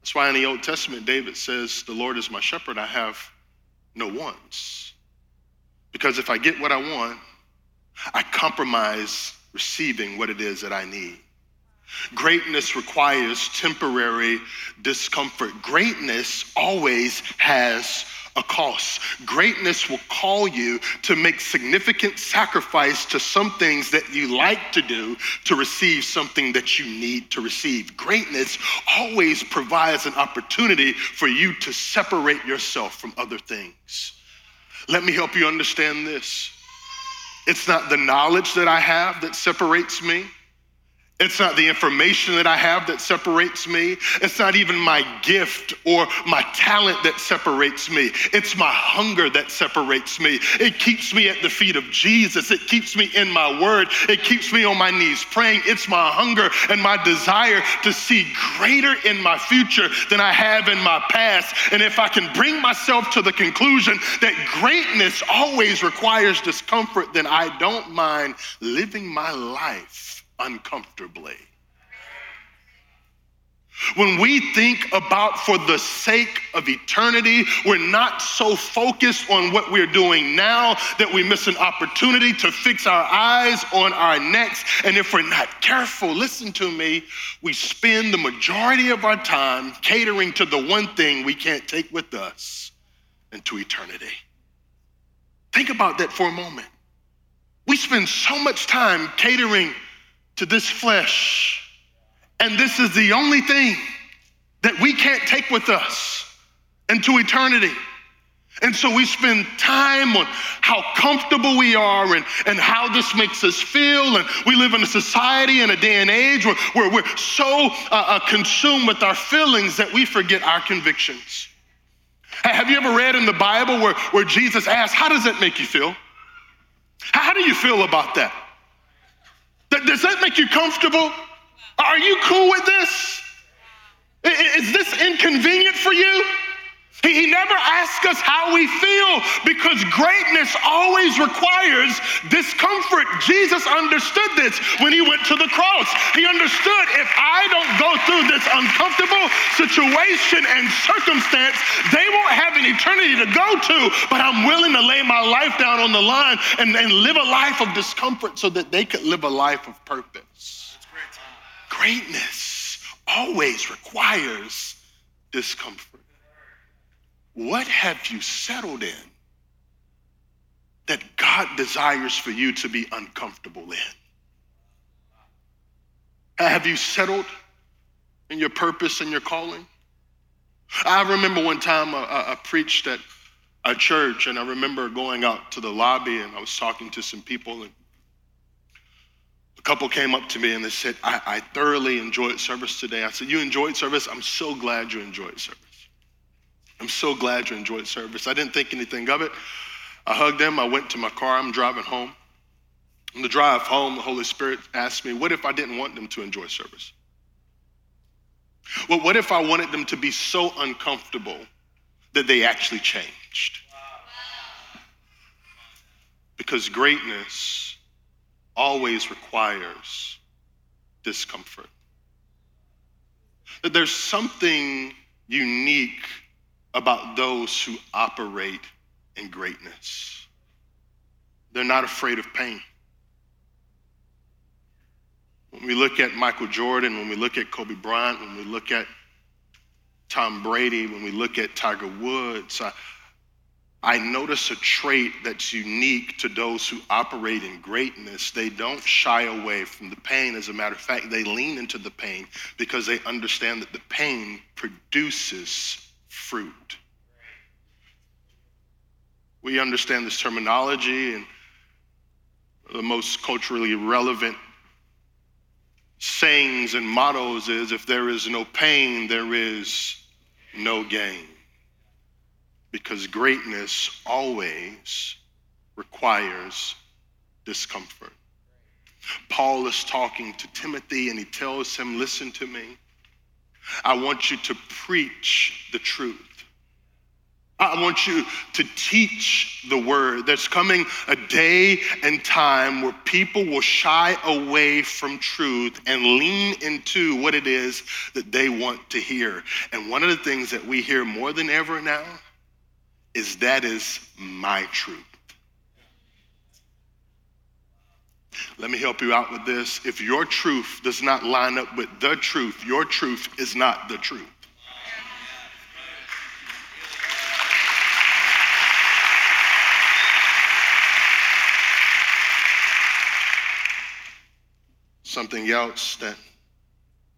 That's 0.01 0.15
why 0.15 0.29
in 0.29 0.35
the 0.35 0.45
Old 0.45 0.63
Testament, 0.63 1.07
David 1.07 1.37
says, 1.37 1.85
The 1.85 1.93
Lord 1.93 2.19
is 2.19 2.31
my 2.31 2.41
shepherd, 2.41 2.77
I 2.77 2.87
have 2.87 3.17
no 3.95 4.09
wants. 4.09 4.95
Because 5.93 6.19
if 6.19 6.31
I 6.31 6.39
get 6.39 6.59
what 6.61 6.73
I 6.73 6.77
want, 6.77 7.19
I 8.13 8.23
compromise 8.23 9.33
receiving 9.53 10.19
what 10.19 10.31
it 10.31 10.41
is 10.41 10.61
that 10.63 10.73
I 10.73 10.85
need. 10.85 11.19
Greatness 12.15 12.77
requires 12.77 13.49
temporary 13.51 14.41
discomfort. 14.83 15.51
Greatness 15.63 16.45
always 16.57 17.21
has 17.39 18.05
a 18.37 18.43
cost. 18.43 19.01
Greatness 19.25 19.89
will 19.89 20.01
call 20.09 20.49
you 20.49 20.81
to 21.03 21.15
make 21.15 21.41
significant 21.41 22.19
sacrifice 22.19 23.05
to 23.07 23.21
some 23.21 23.53
things 23.53 23.91
that 23.93 24.13
you 24.13 24.37
like 24.37 24.73
to 24.73 24.83
do 24.83 25.17
to 25.45 25.55
receive 25.55 26.05
something 26.05 26.53
that 26.53 26.79
you 26.79 26.85
need 26.85 27.31
to 27.31 27.41
receive. 27.41 27.97
Greatness 27.97 28.59
always 28.99 29.45
provides 29.45 30.07
an 30.07 30.15
opportunity 30.15 30.93
for 30.93 31.29
you 31.29 31.55
to 31.61 31.73
separate 31.73 32.45
yourself 32.45 32.97
from 32.97 33.15
other 33.17 33.39
things. 33.39 34.15
Let 34.89 35.05
me 35.05 35.13
help 35.13 35.37
you 35.37 35.47
understand 35.47 36.07
this. 36.07 36.51
It's 37.47 37.69
not 37.69 37.89
the 37.89 37.97
knowledge 37.97 38.55
that 38.55 38.69
I 38.69 38.81
have 38.81 39.21
that 39.21 39.37
separates 39.37 40.03
me. 40.03 40.25
It's 41.21 41.39
not 41.39 41.55
the 41.55 41.69
information 41.69 42.35
that 42.35 42.47
I 42.49 42.57
have 42.57 42.89
that 42.89 43.01
separates 43.01 43.69
me. 43.69 43.97
It's 44.21 44.41
not 44.41 44.57
even 44.57 44.77
my 44.77 45.07
gift 45.23 45.73
or 45.87 46.09
my 46.27 46.43
talent 46.55 47.05
that 47.05 47.21
separates 47.21 47.89
me. 47.89 48.11
It's 48.33 48.57
my 48.57 48.71
hunger 48.73 49.31
that 49.31 49.53
separates 49.53 50.19
me. 50.19 50.41
It 50.59 50.81
keeps 50.81 51.15
me 51.15 51.29
at 51.29 51.41
the 51.41 51.49
feet 51.49 51.77
of 51.77 51.85
Jesus. 51.85 52.51
It 52.51 52.67
keeps 52.67 52.97
me 52.97 53.11
in 53.15 53.31
my 53.31 53.61
word. 53.63 53.89
It 54.09 54.25
keeps 54.25 54.53
me 54.53 54.65
on 54.65 54.77
my 54.77 54.91
knees 54.91 55.25
praying. 55.31 55.63
It's 55.67 55.87
my 55.87 56.11
hunger 56.11 56.51
and 56.69 56.83
my 56.83 57.01
desire 57.05 57.63
to 57.85 57.93
see 57.93 58.33
greater 58.59 58.95
in 59.09 59.23
my 59.23 59.39
future 59.39 59.89
than 60.11 60.21
I 60.21 60.33
have 60.33 60.67
in 60.67 60.81
my 60.81 61.01
past. 61.11 61.55
And 61.71 61.81
if 61.81 62.01
I 62.01 62.09
can 62.09 62.33
bring 62.35 62.61
myself 62.61 63.11
to 63.11 63.23
the 63.23 63.33
conclusion 63.33 64.01
that 64.21 64.35
greatness 64.61 65.23
always 65.31 65.85
requires 65.85 66.41
discomfort, 66.41 67.15
then 67.15 67.29
I 67.29 67.57
don't 67.59 67.93
mind 67.93 68.35
living 68.61 69.07
my 69.07 69.31
life 69.31 70.14
uncomfortably. 70.39 71.37
When 73.97 74.21
we 74.21 74.53
think 74.55 74.87
about 74.93 75.37
for 75.41 75.59
the 75.59 75.79
sake 75.79 76.41
of 76.55 76.69
eternity, 76.69 77.45
we're 77.67 77.77
not 77.77 78.23
so 78.23 78.55
focused 78.55 79.29
on 79.31 79.53
what 79.53 79.71
we're 79.71 79.91
doing 79.91 80.37
now 80.37 80.77
that 80.99 81.13
we 81.13 81.25
miss 81.25 81.49
an 81.49 81.57
opportunity 81.57 82.33
to 82.35 82.53
fix 82.53 82.87
our 82.87 83.05
eyes 83.11 83.65
on 83.73 83.93
our 83.93 84.21
next. 84.21 84.65
And 84.85 84.97
if 84.97 85.13
we're 85.13 85.29
not 85.29 85.61
careful, 85.61 86.15
listen 86.15 86.53
to 86.53 86.71
me, 86.71 87.05
we 87.43 87.53
spend 87.53 88.15
the 88.15 88.19
majority 88.19 88.91
of 88.91 89.05
our 89.05 89.23
time 89.25 89.73
catering 89.83 90.33
to 90.35 90.45
the 90.45 90.67
one 90.67 90.95
thing 90.95 91.25
we 91.25 91.35
can't 91.35 91.67
take 91.67 91.91
with 91.93 92.15
us 92.15 92.71
into 93.33 93.59
eternity. 93.59 94.15
Think 95.53 95.71
about 95.71 95.99
that 95.99 96.13
for 96.13 96.29
a 96.29 96.33
moment. 96.33 96.69
We 97.67 97.77
spend 97.77 98.09
so 98.09 98.39
much 98.39 98.69
time 98.69 99.09
catering 99.17 99.73
to 100.37 100.47
this 100.47 100.69
flesh, 100.69 101.71
and 102.41 102.59
this 102.59 102.79
is 102.79 102.95
the 102.95 103.13
only 103.13 103.41
thing 103.41 103.77
that 104.63 104.79
we 104.81 104.95
can't 104.95 105.23
take 105.23 105.51
with 105.51 105.69
us 105.69 106.25
into 106.89 107.19
eternity. 107.19 107.73
And 108.63 108.75
so 108.75 108.95
we 108.95 109.05
spend 109.05 109.47
time 109.59 110.17
on 110.17 110.27
how 110.27 110.83
comfortable 110.95 111.59
we 111.59 111.75
are 111.75 112.15
and, 112.15 112.25
and 112.47 112.59
how 112.59 112.89
this 112.93 113.15
makes 113.15 113.43
us 113.43 113.61
feel. 113.61 114.17
And 114.17 114.27
we 114.47 114.55
live 114.55 114.75
in 114.75 114.83
a 114.83 114.87
society 114.87 115.61
and 115.61 115.73
a 115.73 115.77
day 115.77 115.97
and 115.97 116.09
age 116.09 116.47
where, 116.47 116.55
where 116.73 116.91
we're 116.91 117.17
so 117.17 117.69
uh, 117.91 117.91
uh, 117.91 118.19
consumed 118.29 118.87
with 118.87 119.03
our 119.03 119.15
feelings 119.15 119.77
that 119.77 119.93
we 119.93 120.05
forget 120.05 120.43
our 120.45 120.61
convictions. 120.61 121.49
Have 122.43 122.71
you 122.71 122.77
ever 122.77 122.97
read 122.97 123.17
in 123.17 123.27
the 123.27 123.33
Bible 123.33 123.81
where, 123.81 123.95
where 124.13 124.25
Jesus 124.25 124.69
asked, 124.69 124.95
How 124.95 125.09
does 125.09 125.25
that 125.25 125.41
make 125.41 125.59
you 125.59 125.67
feel? 125.67 125.95
How 127.01 127.33
do 127.35 127.41
you 127.41 127.55
feel 127.55 127.83
about 127.83 128.15
that? 128.15 128.33
Does 129.81 130.03
that 130.03 130.21
make 130.21 130.39
you 130.39 130.47
comfortable? 130.49 131.11
Are 131.79 131.99
you 131.99 132.17
cool 132.23 132.51
with 132.51 132.65
this? 132.65 133.23
Is 134.25 134.73
this 134.73 135.03
inconvenient 135.03 135.77
for 135.77 135.93
you? 135.93 136.25
He 137.05 137.27
never 137.29 137.53
asks 137.53 138.07
us 138.07 138.21
how 138.21 138.55
we 138.55 138.65
feel 138.81 139.21
because 139.45 139.77
greatness 139.93 140.57
always 140.65 141.19
requires 141.21 142.01
discomfort. 142.33 143.05
Jesus 143.21 143.67
understood 143.69 144.31
this 144.41 144.57
when 144.81 144.93
he 144.93 145.05
went 145.05 145.21
to 145.29 145.37
the 145.37 145.49
cross. 145.53 145.89
He 146.17 146.25
understood 146.25 146.85
if 146.97 147.11
I 147.13 147.45
don't 147.53 147.73
go 147.77 147.91
through 148.09 148.25
this 148.33 148.45
uncomfortable 148.49 149.29
situation 149.61 150.49
and 150.49 150.65
circumstance, 150.89 151.61
they 151.93 152.09
won't 152.09 152.33
have 152.33 152.57
an 152.57 152.65
eternity 152.65 153.21
to 153.21 153.29
go 153.37 153.49
to, 153.61 153.79
but 154.09 154.25
I'm 154.25 154.47
willing 154.49 154.73
to 154.73 154.81
lay 154.81 155.03
my 155.03 155.21
life 155.21 155.59
down 155.59 155.81
on 155.81 155.93
the 155.93 156.01
line 156.01 156.39
and, 156.59 156.75
and 156.75 156.93
live 156.93 157.17
a 157.17 157.29
life 157.29 157.61
of 157.61 157.75
discomfort 157.75 158.39
so 158.39 158.49
that 158.51 158.73
they 158.73 158.85
could 158.85 159.03
live 159.03 159.25
a 159.25 159.29
life 159.29 159.69
of 159.69 159.83
purpose. 159.85 160.79
Greatness 161.69 162.81
always 163.07 163.71
requires 163.71 164.77
discomfort. 165.33 165.94
What 167.35 167.67
have 167.67 168.07
you 168.07 168.21
settled 168.21 168.83
in 168.83 168.95
that 170.87 171.03
God 171.17 171.49
desires 171.57 172.17
for 172.17 172.31
you 172.31 172.53
to 172.55 172.69
be 172.69 172.87
uncomfortable 172.93 173.71
in? 173.73 173.79
Have 176.39 176.67
you 176.67 176.77
settled 176.77 177.27
in 178.31 178.39
your 178.39 178.51
purpose 178.51 179.01
and 179.01 179.11
your 179.11 179.21
calling? 179.21 179.67
I 180.85 181.09
remember 181.09 181.43
one 181.43 181.61
time 181.61 181.95
I, 181.95 182.33
I, 182.33 182.39
preached 182.43 182.87
at 182.87 182.99
a 183.65 183.75
church, 183.75 184.27
and 184.27 184.39
I 184.39 184.47
remember 184.47 184.89
going 184.89 185.25
out 185.25 185.53
to 185.53 185.61
the 185.61 185.71
lobby 185.71 186.21
and 186.21 186.35
I 186.35 186.41
was 186.41 186.57
talking 186.57 186.91
to 186.91 187.03
some 187.03 187.23
people, 187.23 187.63
and 187.63 187.71
a 189.59 189.63
couple 189.63 189.89
came 189.89 190.15
up 190.15 190.29
to 190.31 190.39
me 190.39 190.55
and 190.55 190.65
they 190.65 190.71
said, 190.71 190.97
I, 191.03 191.21
I 191.25 191.41
thoroughly 191.41 192.01
enjoyed 192.01 192.41
service 192.41 192.81
today. 192.81 193.05
I 193.05 193.11
said, 193.11 193.29
You 193.29 193.39
enjoyed 193.39 193.77
service? 193.77 194.09
I'm 194.11 194.23
so 194.23 194.55
glad 194.55 194.93
you 194.93 195.01
enjoyed 195.01 195.39
service. 195.39 195.64
I'm 196.85 196.91
so 196.91 197.15
glad 197.15 197.49
you 197.49 197.57
enjoyed 197.57 197.87
service. 197.87 198.27
I 198.27 198.35
didn't 198.35 198.53
think 198.53 198.75
anything 198.75 199.09
of 199.09 199.23
it. 199.23 199.33
I 200.07 200.13
hugged 200.13 200.39
them. 200.39 200.59
I 200.59 200.69
went 200.69 200.91
to 200.91 200.99
my 200.99 201.09
car. 201.09 201.39
I'm 201.39 201.51
driving 201.51 201.83
home. 201.83 202.15
On 203.17 203.23
the 203.23 203.29
drive 203.29 203.63
home, 203.63 203.97
the 203.97 204.03
Holy 204.03 204.23
Spirit 204.23 204.59
asked 204.75 205.03
me, 205.03 205.15
What 205.15 205.33
if 205.33 205.47
I 205.47 205.53
didn't 205.53 205.79
want 205.79 205.95
them 205.95 206.09
to 206.09 206.21
enjoy 206.21 206.47
service? 206.47 206.93
Well, 208.87 209.01
what 209.01 209.17
if 209.17 209.33
I 209.33 209.41
wanted 209.41 209.73
them 209.73 209.87
to 209.87 209.97
be 209.97 210.11
so 210.11 210.53
uncomfortable 210.59 211.39
that 212.13 212.27
they 212.27 212.45
actually 212.45 212.81
changed? 212.81 213.61
Because 216.37 216.69
greatness 216.69 217.79
always 218.59 219.09
requires 219.09 220.19
discomfort. 221.03 221.69
That 223.63 223.73
there's 223.73 223.91
something 223.91 224.93
unique 225.29 226.05
about 226.75 227.17
those 227.17 227.63
who 227.63 227.77
operate 227.95 228.61
in 229.17 229.31
greatness. 229.31 230.27
They're 231.53 231.65
not 231.65 231.85
afraid 231.85 232.19
of 232.19 232.27
pain. 232.35 232.61
When 235.51 235.67
we 235.67 235.75
look 235.75 236.01
at 236.01 236.15
Michael 236.15 236.49
Jordan, 236.49 236.99
when 236.99 237.09
we 237.09 237.15
look 237.15 237.39
at 237.39 237.53
Kobe 237.53 237.75
Bryant, 237.75 238.21
when 238.21 238.37
we 238.37 238.45
look 238.45 238.73
at 238.73 238.87
Tom 240.09 240.43
Brady, 240.43 240.89
when 240.89 241.05
we 241.05 241.13
look 241.13 241.39
at 241.39 241.55
Tiger 241.55 241.87
Woods, 242.01 242.61
I, 242.61 242.73
I 243.85 243.99
notice 243.99 244.51
a 244.51 244.57
trait 244.57 245.13
that's 245.23 245.53
unique 245.53 246.19
to 246.19 246.29
those 246.29 246.69
who 246.69 246.81
operate 246.91 247.45
in 247.45 247.61
greatness. 247.61 248.33
They 248.33 248.49
don't 248.49 248.83
shy 248.83 249.23
away 249.23 249.65
from 249.65 249.91
the 249.91 249.97
pain. 249.97 250.35
As 250.35 250.49
a 250.49 250.53
matter 250.53 250.75
of 250.75 250.81
fact, 250.81 251.09
they 251.09 251.23
lean 251.23 251.57
into 251.57 251.79
the 251.79 251.91
pain 251.91 252.27
because 252.59 252.85
they 252.85 252.99
understand 253.07 253.63
that 253.63 253.73
the 253.73 253.81
pain 253.89 254.41
produces 254.57 255.84
fruit. 256.15 256.79
We 259.43 259.59
understand 259.61 260.07
this 260.07 260.19
terminology, 260.19 261.15
and 261.15 261.27
the 262.73 262.83
most 262.83 263.23
culturally 263.23 263.75
relevant 263.75 264.37
sayings 265.99 266.75
and 266.75 266.87
mottos 266.87 267.49
is 267.49 267.73
if 267.73 267.87
there 267.87 268.09
is 268.09 268.29
no 268.29 268.45
pain, 268.45 269.07
there 269.09 269.35
is 269.35 269.97
no 270.57 270.85
gain. 270.85 271.27
Because 272.71 273.07
greatness 273.07 274.03
always 274.07 275.17
requires 275.77 276.75
discomfort. 277.45 278.13
Paul 279.29 279.67
is 279.67 279.85
talking 279.85 280.33
to 280.35 280.47
Timothy 280.53 281.11
and 281.11 281.19
he 281.19 281.25
tells 281.25 281.77
him, 281.77 281.99
Listen 281.99 282.33
to 282.33 282.47
me. 282.47 282.79
I 283.85 283.95
want 283.95 284.31
you 284.31 284.37
to 284.39 284.55
preach 284.69 285.69
the 285.73 285.79
truth. 285.79 286.21
I 287.59 287.81
want 287.81 288.07
you 288.07 288.25
to 288.55 288.65
teach 288.75 289.65
the 289.71 289.79
word. 289.79 290.27
There's 290.27 290.49
coming 290.49 290.85
a 291.07 291.15
day 291.15 291.81
and 292.03 292.25
time 292.25 292.83
where 292.83 292.95
people 293.05 293.45
will 293.45 293.61
shy 293.61 294.17
away 294.25 294.83
from 294.83 295.19
truth 295.19 295.81
and 295.87 296.03
lean 296.03 296.57
into 296.63 297.21
what 297.23 297.35
it 297.35 297.47
is 297.47 297.85
that 298.15 298.33
they 298.33 298.49
want 298.49 298.91
to 298.91 299.01
hear. 299.01 299.45
And 299.73 299.89
one 299.89 300.03
of 300.03 300.09
the 300.09 300.17
things 300.17 300.51
that 300.51 300.67
we 300.67 300.83
hear 300.83 301.05
more 301.05 301.33
than 301.33 301.49
ever 301.49 301.81
now 301.81 302.05
is 303.15 303.37
that 303.37 303.65
is 303.65 304.01
my 304.19 304.63
truth. 304.73 305.14
Let 308.59 308.71
me 308.71 308.79
help 308.79 309.01
you 309.01 309.13
out 309.15 309.31
with 309.31 309.45
this. 309.45 309.85
If 309.85 310.01
your 310.01 310.25
truth 310.25 310.81
does 310.83 311.03
not 311.03 311.25
line 311.25 311.59
up 311.59 311.77
with 311.77 311.89
the 312.01 312.17
truth, 312.17 312.65
your 312.65 312.85
truth 312.85 313.29
is 313.39 313.55
not 313.55 313.89
the 313.89 313.99
truth. 313.99 314.23
Something 325.03 325.49
else 325.51 325.97
that 325.97 326.17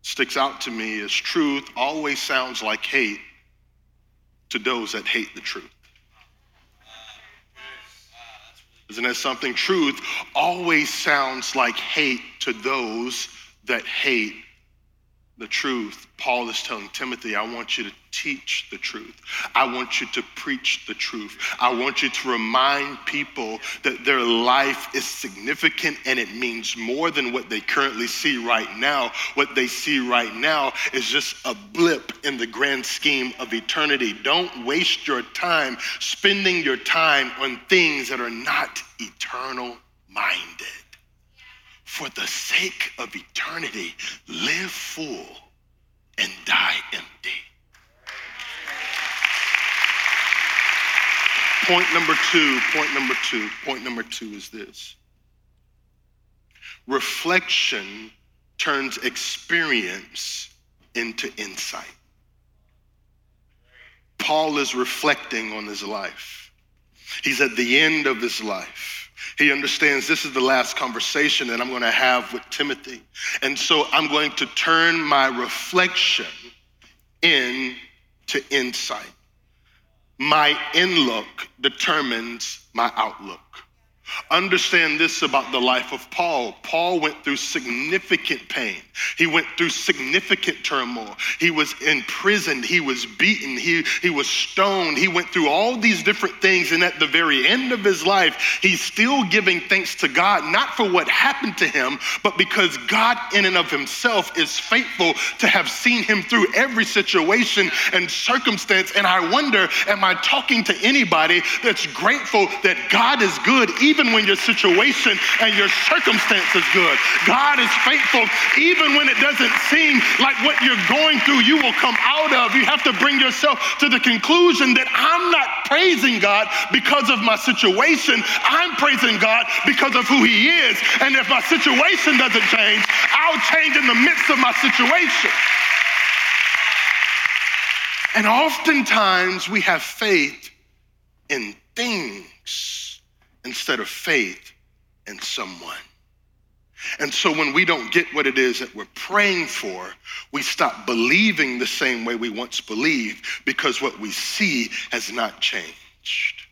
sticks 0.02 0.37
out 0.37 0.61
to 0.62 0.70
me 0.70 0.98
is 0.98 1.12
truth 1.12 1.68
always 1.76 2.20
sounds 2.20 2.62
like 2.62 2.85
hate 2.85 3.20
to 4.50 4.59
those 4.59 4.92
that 4.92 5.07
hate 5.07 5.35
the 5.35 5.40
truth. 5.40 5.75
Isn't 8.88 9.05
that 9.05 9.16
something? 9.16 9.55
Truth 9.55 10.01
always 10.35 10.92
sounds 10.92 11.57
like 11.57 11.77
hate 11.77 12.20
to 12.40 12.53
those 12.53 13.29
that 13.64 13.85
hate 13.85 14.35
the 15.38 15.46
truth. 15.46 16.07
Paul 16.18 16.49
is 16.49 16.62
telling 16.62 16.88
Timothy, 16.90 17.35
I 17.37 17.42
want 17.42 17.77
you 17.77 17.85
to 17.85 17.92
teach 18.16 18.66
the 18.70 18.79
truth. 18.79 19.20
I 19.55 19.64
want 19.64 20.00
you 20.00 20.07
to 20.09 20.22
preach 20.35 20.87
the 20.87 20.94
truth. 20.94 21.37
I 21.61 21.72
want 21.72 22.02
you 22.02 22.09
to 22.09 22.31
remind 22.31 22.98
people 23.05 23.59
that 23.83 24.05
their 24.05 24.20
life 24.20 24.94
is 24.94 25.05
significant 25.07 25.98
and 26.07 26.18
it 26.18 26.35
means 26.35 26.76
more 26.76 27.11
than 27.11 27.33
what 27.33 27.50
they 27.50 27.61
currently 27.61 28.07
see 28.07 28.38
right 28.44 28.74
now. 28.79 29.12
What 29.35 29.55
they 29.55 29.66
see 29.66 29.98
right 30.09 30.35
now 30.35 30.72
is 30.94 31.05
just 31.05 31.37
a 31.44 31.55
blip 31.74 32.12
in 32.24 32.38
the 32.38 32.46
grand 32.46 32.87
scheme 32.87 33.35
of 33.38 33.52
eternity. 33.52 34.14
Don't 34.22 34.64
waste 34.64 35.07
your 35.07 35.22
time 35.35 35.76
spending 36.00 36.64
your 36.64 36.79
time 36.79 37.31
on 37.38 37.61
things 37.68 38.09
that 38.09 38.20
are 38.20 38.31
not 38.31 38.83
eternal 38.98 39.76
minded. 40.09 40.66
For 41.85 42.09
the 42.11 42.26
sake 42.26 42.92
of 42.98 43.14
eternity, 43.14 43.94
live 44.26 44.70
full 44.70 45.26
and 46.18 46.31
die 46.46 46.76
empty. 46.92 47.31
Point 51.66 51.87
number 51.92 52.14
two, 52.31 52.61
point 52.72 52.94
number 52.94 53.14
two, 53.29 53.48
point 53.64 53.83
number 53.83 54.05
two 54.05 54.26
is 54.35 54.50
this 54.50 54.94
reflection 56.87 58.11
turns 58.57 58.98
experience 58.98 60.55
into 60.94 61.33
insight. 61.37 61.92
Paul 64.18 64.59
is 64.59 64.76
reflecting 64.76 65.52
on 65.55 65.66
his 65.66 65.83
life. 65.83 66.52
He's 67.24 67.40
at 67.40 67.57
the 67.57 67.81
end 67.81 68.07
of 68.07 68.18
his 68.18 68.42
life. 68.42 69.11
He 69.37 69.50
understands 69.50 70.07
this 70.07 70.24
is 70.24 70.33
the 70.33 70.40
last 70.40 70.76
conversation 70.76 71.48
that 71.48 71.61
I'm 71.61 71.68
going 71.68 71.83
to 71.83 71.90
have 71.90 72.33
with 72.33 72.42
Timothy. 72.50 73.02
And 73.42 73.59
so 73.59 73.87
I'm 73.92 74.09
going 74.09 74.31
to 74.33 74.46
turn 74.55 75.00
my 75.00 75.26
reflection 75.26 76.26
into 77.22 77.74
insight. 78.50 79.12
My 80.18 80.59
in 80.74 81.07
look 81.07 81.48
determines 81.61 82.66
my 82.74 82.90
outlook. 82.96 83.65
Understand 84.31 85.01
this 85.01 85.23
about 85.23 85.51
the 85.53 85.61
life 85.61 85.92
of 85.92 86.09
Paul. 86.11 86.55
Paul 86.62 87.01
went 87.01 87.23
through 87.25 87.37
significant 87.37 88.49
pain. 88.49 88.77
He 89.19 89.27
went 89.27 89.47
through 89.57 89.71
significant 89.71 90.64
turmoil. 90.64 91.16
He 91.38 91.51
was 91.51 91.75
imprisoned. 91.83 92.64
He 92.64 92.81
was 92.81 93.05
beaten. 93.05 93.57
He, 93.57 93.85
he 94.03 94.11
was 94.11 94.29
stoned. 94.29 94.97
He 94.97 95.09
went 95.09 95.29
through 95.31 95.49
all 95.49 95.77
these 95.77 96.03
different 96.03 96.37
things. 96.40 96.73
And 96.73 96.83
at 96.83 96.99
the 96.99 97.07
very 97.07 97.47
end 97.47 97.73
of 97.73 97.85
his 97.85 98.07
life, 98.07 98.59
he's 98.62 98.81
still 98.81 99.25
giving 99.25 99.61
thanks 99.61 99.95
to 99.97 100.09
God, 100.09 100.45
not 100.45 100.75
for 100.75 100.90
what 100.90 101.09
happened 101.09 101.59
to 101.59 101.66
him, 101.66 101.99
but 102.23 102.38
because 102.38 102.77
God, 102.88 103.19
in 103.35 103.45
and 103.45 103.57
of 103.57 103.71
himself, 103.71 104.37
is 104.38 104.59
faithful 104.59 105.14
to 105.38 105.47
have 105.47 105.69
seen 105.69 106.03
him 106.03 106.23
through 106.23 106.47
every 106.55 106.85
situation 106.85 107.71
and 107.92 108.11
circumstance. 108.11 108.92
And 108.97 109.07
I 109.07 109.31
wonder, 109.31 109.69
am 109.88 110.05
I 110.05 110.14
talking 110.14 110.64
to 110.64 110.77
anybody 110.83 111.42
that's 111.62 111.87
grateful 111.88 112.47
that 112.62 112.77
God 112.90 113.23
is 113.23 113.38
good, 113.40 113.71
even 113.83 113.95
even 113.96 114.12
when 114.12 114.26
your 114.26 114.37
situation 114.37 115.16
and 115.40 115.56
your 115.56 115.68
circumstance 115.88 116.44
is 116.54 116.64
good. 116.74 116.98
God 117.26 117.59
is 117.59 117.70
faithful 117.80 118.28
even 118.61 118.94
when 118.94 119.09
it 119.09 119.16
doesn't 119.24 119.52
seem 119.72 120.00
like 120.20 120.37
what 120.44 120.61
you're 120.61 120.76
going 120.88 121.18
through 121.20 121.40
you 121.40 121.56
will 121.56 121.72
come 121.80 121.96
out 122.04 122.28
of. 122.32 122.54
You 122.54 122.66
have 122.66 122.85
to 122.85 122.92
bring 123.00 123.18
yourself 123.18 123.59
to 123.80 123.88
the 123.88 123.98
conclusion 124.00 124.74
that 124.74 124.85
I'm 124.92 125.32
not 125.32 125.48
praising 125.64 126.20
God 126.20 126.46
because 126.70 127.09
of 127.09 127.20
my 127.20 127.37
situation. 127.37 128.20
I'm 128.44 128.76
praising 128.76 129.16
God 129.18 129.46
because 129.64 129.96
of 129.96 130.04
who 130.04 130.24
He 130.24 130.52
is. 130.52 130.76
And 131.00 131.16
if 131.16 131.30
my 131.30 131.40
situation 131.40 132.18
doesn't 132.20 132.48
change, 132.52 132.85
I'll 133.16 133.40
change 133.48 133.80
in 133.80 133.87
the 133.88 133.96
midst 133.96 134.28
of 134.28 134.37
my 134.37 134.52
situation. 134.61 135.32
And 138.14 138.26
oftentimes 138.26 139.48
we 139.48 139.62
have 139.62 139.80
faith 139.80 140.50
in 141.30 141.54
things 141.74 142.95
instead 143.46 143.80
of 143.80 143.88
faith 143.88 144.52
in 145.06 145.18
someone. 145.20 145.76
And 146.98 147.12
so 147.12 147.30
when 147.30 147.54
we 147.54 147.64
don't 147.64 147.90
get 147.90 148.06
what 148.12 148.26
it 148.26 148.37
is 148.37 148.61
that 148.61 148.74
we're 148.74 148.87
praying 148.94 149.46
for, 149.46 149.88
we 150.32 150.42
stop 150.42 150.85
believing 150.85 151.59
the 151.59 151.66
same 151.66 152.04
way 152.04 152.16
we 152.16 152.28
once 152.28 152.61
believed 152.61 153.24
because 153.46 153.80
what 153.80 153.98
we 153.98 154.11
see 154.11 154.68
has 154.90 155.11
not 155.11 155.40
changed. 155.40 156.42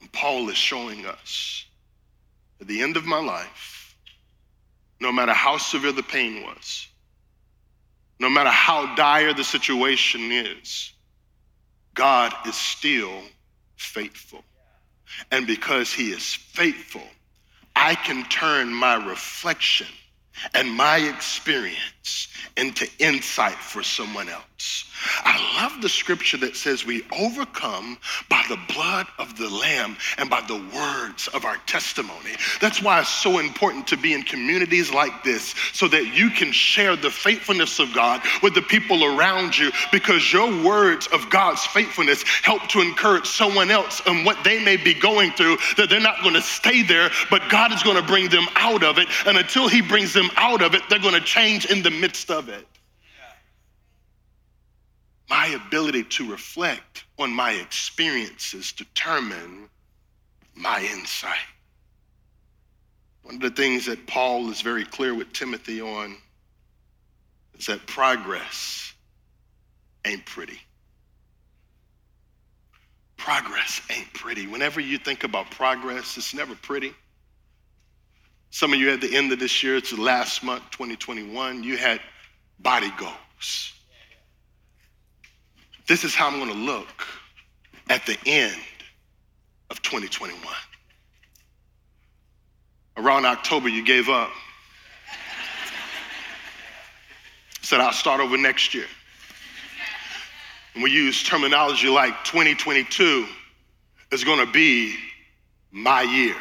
And 0.00 0.10
Paul 0.12 0.48
is 0.48 0.56
showing 0.56 1.04
us 1.04 1.66
at 2.60 2.66
the 2.66 2.80
end 2.80 2.96
of 2.96 3.04
my 3.04 3.20
life, 3.20 3.96
no 5.00 5.12
matter 5.12 5.34
how 5.34 5.58
severe 5.58 5.92
the 5.92 6.02
pain 6.02 6.42
was, 6.44 6.88
no 8.18 8.30
matter 8.30 8.50
how 8.50 8.94
dire 8.94 9.34
the 9.34 9.44
situation 9.44 10.32
is, 10.32 10.92
God 11.92 12.32
is 12.46 12.54
still 12.54 13.20
faithful. 13.76 14.42
And 15.30 15.46
because 15.46 15.92
he 15.92 16.10
is 16.10 16.34
faithful, 16.34 17.06
I 17.76 17.94
can 17.94 18.24
turn 18.28 18.72
my 18.72 18.94
reflection 18.94 19.88
and 20.54 20.70
my 20.70 20.98
experience 20.98 22.28
into 22.56 22.88
insight 22.98 23.54
for 23.54 23.82
someone 23.82 24.28
else. 24.28 24.44
I 25.24 25.62
love 25.62 25.82
the 25.82 25.88
scripture 25.88 26.36
that 26.38 26.56
says 26.56 26.86
we 26.86 27.02
overcome 27.12 27.98
by 28.28 28.42
the 28.48 28.58
blood 28.72 29.06
of 29.18 29.36
the 29.36 29.48
Lamb 29.48 29.96
and 30.18 30.30
by 30.30 30.40
the 30.42 30.62
words 30.74 31.28
of 31.28 31.44
our 31.44 31.56
testimony. 31.66 32.36
That's 32.60 32.82
why 32.82 33.00
it's 33.00 33.08
so 33.08 33.38
important 33.38 33.86
to 33.88 33.96
be 33.96 34.14
in 34.14 34.22
communities 34.22 34.92
like 34.92 35.22
this 35.22 35.54
so 35.72 35.88
that 35.88 36.14
you 36.14 36.30
can 36.30 36.52
share 36.52 36.96
the 36.96 37.10
faithfulness 37.10 37.78
of 37.78 37.92
God 37.92 38.22
with 38.42 38.54
the 38.54 38.62
people 38.62 39.04
around 39.04 39.56
you 39.58 39.70
because 39.92 40.32
your 40.32 40.50
words 40.64 41.06
of 41.08 41.28
God's 41.30 41.64
faithfulness 41.66 42.22
help 42.42 42.66
to 42.68 42.80
encourage 42.80 43.26
someone 43.26 43.70
else 43.70 44.00
and 44.06 44.24
what 44.24 44.42
they 44.44 44.62
may 44.62 44.76
be 44.76 44.94
going 44.94 45.32
through 45.32 45.56
that 45.76 45.90
they're 45.90 46.00
not 46.00 46.22
going 46.22 46.34
to 46.34 46.42
stay 46.42 46.82
there, 46.82 47.10
but 47.30 47.42
God 47.50 47.72
is 47.72 47.82
going 47.82 47.96
to 47.96 48.02
bring 48.02 48.28
them 48.28 48.46
out 48.56 48.82
of 48.82 48.98
it. 48.98 49.08
And 49.26 49.36
until 49.36 49.68
He 49.68 49.82
brings 49.82 50.12
them 50.12 50.30
out 50.36 50.62
of 50.62 50.74
it, 50.74 50.82
they're 50.88 50.98
going 50.98 51.14
to 51.14 51.20
change 51.20 51.66
in 51.66 51.82
the 51.82 51.90
midst 51.90 52.30
of 52.30 52.48
it 52.48 52.66
my 55.34 55.48
ability 55.48 56.04
to 56.04 56.30
reflect 56.30 57.06
on 57.18 57.32
my 57.32 57.50
experiences 57.54 58.70
determine 58.70 59.68
my 60.54 60.80
insight. 60.92 61.48
One 63.24 63.34
of 63.34 63.40
the 63.40 63.50
things 63.50 63.84
that 63.86 64.06
Paul 64.06 64.48
is 64.50 64.60
very 64.60 64.84
clear 64.84 65.12
with 65.12 65.32
Timothy 65.32 65.80
on 65.80 66.16
is 67.58 67.66
that 67.66 67.84
progress 67.88 68.94
ain't 70.04 70.24
pretty. 70.24 70.60
Progress 73.16 73.80
ain't 73.90 74.12
pretty. 74.14 74.46
Whenever 74.46 74.78
you 74.78 74.98
think 74.98 75.24
about 75.24 75.50
progress, 75.50 76.16
it's 76.16 76.32
never 76.32 76.54
pretty. 76.54 76.92
Some 78.50 78.72
of 78.72 78.78
you 78.78 78.88
at 78.92 79.00
the 79.00 79.16
end 79.16 79.32
of 79.32 79.40
this 79.40 79.64
year, 79.64 79.74
it's 79.74 79.90
the 79.90 80.00
last 80.00 80.44
month, 80.44 80.62
2021, 80.70 81.64
you 81.64 81.76
had 81.76 82.00
body 82.60 82.92
goals 82.96 83.73
this 85.86 86.04
is 86.04 86.14
how 86.14 86.28
I'm 86.28 86.38
going 86.38 86.52
to 86.52 86.58
look 86.58 87.06
at 87.90 88.06
the 88.06 88.16
end 88.26 88.60
of 89.70 89.82
2021. 89.82 90.40
Around 92.96 93.26
October, 93.26 93.68
you 93.68 93.84
gave 93.84 94.08
up. 94.08 94.30
Said, 97.60 97.80
I'll 97.80 97.92
start 97.92 98.20
over 98.20 98.36
next 98.36 98.74
year. 98.74 98.86
And 100.74 100.82
we 100.82 100.90
use 100.90 101.22
terminology 101.22 101.88
like 101.88 102.24
2022 102.24 103.26
is 104.12 104.24
going 104.24 104.44
to 104.44 104.52
be 104.52 104.96
my 105.70 106.02
year. 106.02 106.36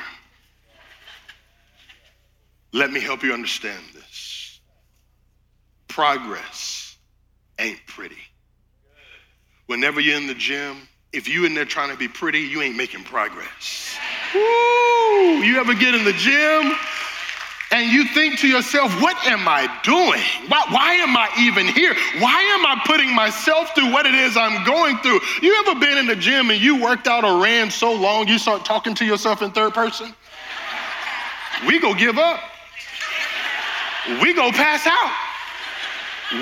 Let 2.71 2.91
me 2.91 2.99
help 2.99 3.23
you 3.23 3.33
understand 3.33 3.83
this. 3.93 4.59
Progress 5.87 6.97
ain't 7.59 7.79
pretty. 7.87 8.17
Whenever 9.67 10.01
you're 10.01 10.17
in 10.17 10.27
the 10.27 10.33
gym, 10.33 10.87
if 11.13 11.27
you 11.27 11.45
in 11.45 11.53
there 11.53 11.65
trying 11.65 11.89
to 11.89 11.97
be 11.97 12.07
pretty, 12.07 12.39
you 12.39 12.61
ain't 12.61 12.75
making 12.75 13.03
progress. 13.03 13.95
Woo! 14.33 14.41
You 15.41 15.59
ever 15.59 15.73
get 15.73 15.95
in 15.95 16.03
the 16.03 16.13
gym 16.13 16.73
and 17.71 17.91
you 17.91 18.05
think 18.09 18.39
to 18.39 18.47
yourself, 18.47 18.91
what 19.01 19.15
am 19.25 19.47
I 19.47 19.67
doing? 19.83 20.21
Why, 20.49 20.63
why 20.69 20.93
am 20.95 21.15
I 21.15 21.29
even 21.39 21.65
here? 21.65 21.95
Why 22.19 22.41
am 22.41 22.65
I 22.65 22.81
putting 22.85 23.15
myself 23.15 23.73
through 23.73 23.91
what 23.91 24.05
it 24.05 24.15
is 24.15 24.35
I'm 24.35 24.65
going 24.65 24.97
through? 24.97 25.21
You 25.41 25.63
ever 25.65 25.79
been 25.79 25.97
in 25.97 26.07
the 26.07 26.15
gym 26.15 26.49
and 26.49 26.59
you 26.59 26.81
worked 26.81 27.07
out 27.07 27.23
or 27.23 27.41
ran 27.41 27.71
so 27.71 27.93
long 27.93 28.27
you 28.27 28.37
start 28.37 28.65
talking 28.65 28.93
to 28.95 29.05
yourself 29.05 29.41
in 29.41 29.51
third 29.51 29.73
person? 29.73 30.13
We 31.65 31.79
go 31.79 31.93
give 31.93 32.17
up. 32.17 32.41
We 34.21 34.33
go 34.33 34.51
pass 34.51 34.85
out 34.85 35.22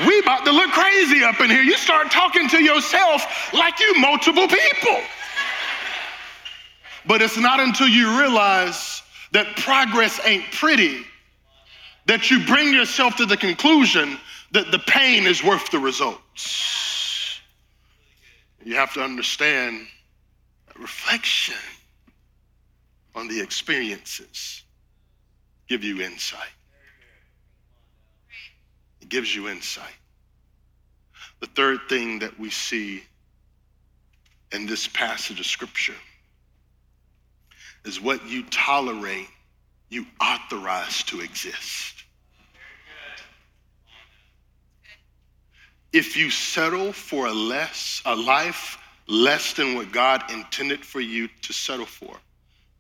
we 0.08 0.20
about 0.20 0.46
to 0.46 0.52
look 0.52 0.72
crazy 0.72 1.24
up 1.24 1.40
in 1.42 1.50
here. 1.50 1.62
You 1.62 1.78
start 1.78 2.12
talking 2.12 2.48
to 2.50 2.64
yourself 2.64 3.54
like 3.54 3.80
you 3.80 4.00
multiple 4.00 4.48
people. 4.48 5.02
But 7.06 7.22
it's 7.22 7.38
not 7.38 7.60
until 7.60 7.88
you 7.88 8.20
realize 8.20 9.02
that 9.32 9.56
progress 9.58 10.20
ain't 10.26 10.50
pretty 10.52 11.04
that 12.06 12.32
you 12.32 12.46
bring 12.46 12.74
yourself 12.74 13.16
to 13.18 13.26
the 13.26 13.38
conclusion 13.38 14.18
that 14.52 14.72
the 14.72 14.80
pain 14.80 15.26
is 15.26 15.44
worth 15.44 15.70
the 15.72 15.80
results. 15.80 17.40
You 18.64 18.76
have 18.76 18.94
to 18.94 19.04
understand 19.04 19.88
reflection 20.82 21.56
on 23.16 23.28
the 23.28 23.40
experiences 23.40 24.64
give 25.68 25.84
you 25.84 26.02
insight 26.02 26.50
gives 29.12 29.36
you 29.36 29.50
insight. 29.50 29.94
The 31.42 31.48
third 31.48 31.82
thing 31.90 32.20
that 32.20 32.40
we 32.40 32.50
see 32.50 33.04
in 34.52 34.66
this 34.66 34.88
passage 34.88 35.40
of 35.40 35.46
scripture 35.46 35.96
is 37.86 38.02
what 38.02 38.26
you 38.28 38.44
tolerate, 38.50 39.28
you 39.90 40.06
authorize 40.20 41.04
to 41.04 41.22
exist. 41.22 42.04
If 45.92 46.16
you 46.16 46.30
settle 46.30 46.94
for 46.94 47.28
a 47.28 47.34
less, 47.34 48.02
a 48.06 48.16
life 48.16 48.78
less 49.08 49.54
than 49.54 49.76
what 49.76 49.92
God 49.92 50.24
intended 50.32 50.86
for 50.86 51.02
you 51.02 51.28
to 51.42 51.52
settle 51.54 51.86
for, 51.86 52.16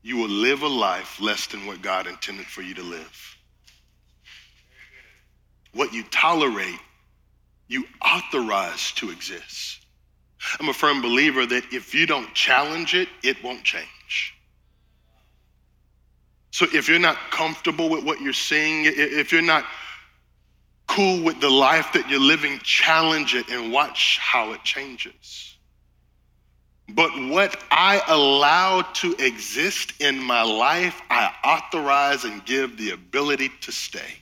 you 0.01 0.15
will 0.15 0.29
live 0.29 0.61
a 0.61 0.67
life 0.67 1.19
less 1.19 1.45
than 1.47 1.65
what 1.65 1.81
God 1.81 2.07
intended 2.07 2.45
for 2.45 2.61
you 2.61 2.73
to 2.75 2.83
live. 2.83 3.37
What 5.73 5.93
you 5.93 6.03
tolerate, 6.11 6.79
you 7.67 7.85
authorize 8.03 8.91
to 8.93 9.09
exist. 9.11 9.85
I'm 10.59 10.69
a 10.69 10.73
firm 10.73 11.01
believer 11.01 11.45
that 11.45 11.63
if 11.71 11.93
you 11.93 12.05
don't 12.05 12.33
challenge 12.33 12.95
it, 12.95 13.07
it 13.23 13.41
won't 13.43 13.63
change. 13.63 14.35
So 16.51 16.65
if 16.73 16.89
you're 16.89 16.99
not 16.99 17.17
comfortable 17.31 17.89
with 17.89 18.03
what 18.03 18.19
you're 18.19 18.33
seeing, 18.33 18.83
if 18.85 19.31
you're 19.31 19.41
not 19.41 19.65
cool 20.87 21.23
with 21.23 21.39
the 21.39 21.49
life 21.49 21.93
that 21.93 22.09
you're 22.09 22.19
living, 22.19 22.59
challenge 22.63 23.35
it 23.35 23.47
and 23.49 23.71
watch 23.71 24.17
how 24.19 24.51
it 24.51 24.61
changes. 24.63 25.55
But 26.89 27.11
what 27.29 27.63
I 27.71 28.01
allow 28.09 28.81
to 28.81 29.15
exist 29.19 29.93
in 30.01 30.21
my 30.21 30.41
life, 30.41 31.01
I 31.09 31.31
authorize 31.45 32.25
and 32.25 32.43
give 32.43 32.77
the 32.77 32.91
ability 32.91 33.49
to 33.61 33.71
stay. 33.71 34.20